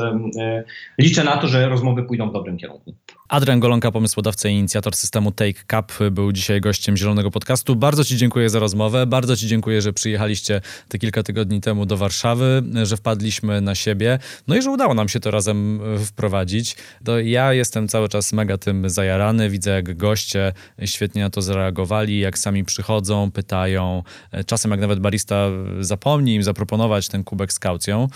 liczę 0.99 1.25
na 1.25 1.37
to, 1.37 1.47
że 1.47 1.69
rozmowy 1.69 2.03
pójdą 2.03 2.31
w 2.31 2.33
dobrym 2.33 2.57
kierunku. 2.57 2.95
Adrian 3.29 3.61
Golonka, 3.61 3.93
pomysłodawca 3.93 4.49
i 4.49 4.53
inicjator 4.53 4.97
systemu 4.97 5.33
Take 5.33 5.53
Cup, 5.53 6.11
był 6.11 6.33
dzisiaj 6.33 6.61
gościem 6.61 6.97
Zielonego 6.97 7.31
Podcastu. 7.31 7.77
Bardzo 7.77 8.05
Ci 8.05 8.17
dziękuję 8.17 8.51
za 8.51 8.59
rozmowę. 8.59 9.07
Bardzo 9.07 9.37
Ci 9.37 9.47
dziękuję, 9.47 9.83
że 9.83 9.93
przyjechaliście 9.93 10.61
te 10.89 10.99
kilka 10.99 11.23
tygodni 11.23 11.61
temu 11.61 11.87
do 11.87 11.97
Warszawy, 11.97 12.63
że 12.83 12.97
wpadliśmy 12.97 13.61
na 13.61 13.75
siebie, 13.75 14.19
no 14.47 14.57
i 14.57 14.63
że 14.63 14.71
udało 14.71 14.95
nam 14.95 15.09
się 15.09 15.21
to 15.21 15.31
razem 15.31 15.81
wprowadzić. 16.05 16.77
To 17.05 17.21
ja 17.21 17.53
jestem 17.53 17.89
cały 17.89 18.09
czas 18.09 18.33
mega 18.33 18.59
tym 18.59 18.91
zajarany. 18.91 19.51
Widzę, 19.51 19.71
jak 19.71 19.97
goście 19.97 20.53
świetnie 20.85 21.23
na 21.23 21.31
to 21.31 21.43
zareagowali, 21.43 22.19
jak 22.19 22.39
sami 22.39 22.65
przychodzą, 22.65 23.31
pytają. 23.31 24.03
Czasem, 24.47 24.71
jak 24.71 24.81
nawet 24.81 25.01
barista 25.01 25.47
zapomni 25.81 26.35
im 26.35 26.43
zaproponować 26.43 27.09
ten 27.09 27.25
kubek 27.25 27.53
z 27.53 27.59
kaucją, 27.59 28.09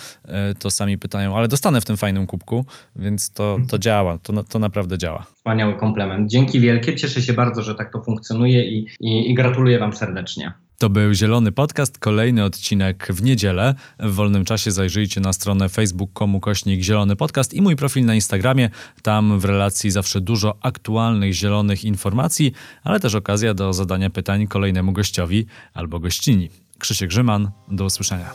to 0.58 0.70
sami 0.70 0.98
pytają, 0.98 1.36
ale 1.36 1.48
dostanę 1.48 1.80
w 1.80 1.84
tym 1.84 1.96
fajnym 1.96 2.26
kubku, 2.26 2.64
więc 2.96 3.30
to, 3.30 3.58
to 3.68 3.78
działa. 3.78 4.18
To, 4.18 4.44
to 4.44 4.58
naprawdę 4.58 4.98
działa. 5.02 5.26
Wspaniały 5.36 5.74
komplement. 5.74 6.30
Dzięki 6.30 6.60
wielkie. 6.60 6.94
Cieszę 6.96 7.22
się 7.22 7.32
bardzo, 7.32 7.62
że 7.62 7.74
tak 7.74 7.92
to 7.92 8.02
funkcjonuje 8.02 8.64
i, 8.64 8.86
i, 9.00 9.30
i 9.30 9.34
gratuluję 9.34 9.78
Wam 9.78 9.92
serdecznie. 9.92 10.52
To 10.78 10.90
był 10.90 11.14
Zielony 11.14 11.52
Podcast, 11.52 11.98
kolejny 11.98 12.44
odcinek 12.44 13.08
w 13.10 13.22
niedzielę. 13.22 13.74
W 13.98 14.14
wolnym 14.14 14.44
czasie 14.44 14.70
zajrzyjcie 14.70 15.20
na 15.20 15.32
stronę 15.32 15.68
facebook.com 15.68 16.40
kośnik 16.40 16.82
Zielony 16.82 17.16
Podcast 17.16 17.54
i 17.54 17.62
mój 17.62 17.76
profil 17.76 18.04
na 18.04 18.14
Instagramie. 18.14 18.70
Tam 19.02 19.40
w 19.40 19.44
relacji 19.44 19.90
zawsze 19.90 20.20
dużo 20.20 20.56
aktualnych 20.62 21.32
zielonych 21.32 21.84
informacji, 21.84 22.52
ale 22.84 23.00
też 23.00 23.14
okazja 23.14 23.54
do 23.54 23.72
zadania 23.72 24.10
pytań 24.10 24.46
kolejnemu 24.46 24.92
gościowi 24.92 25.46
albo 25.74 26.00
gościni. 26.00 26.48
Krzysiek 26.78 27.08
Grzyman, 27.08 27.50
do 27.68 27.84
usłyszenia. 27.84 28.30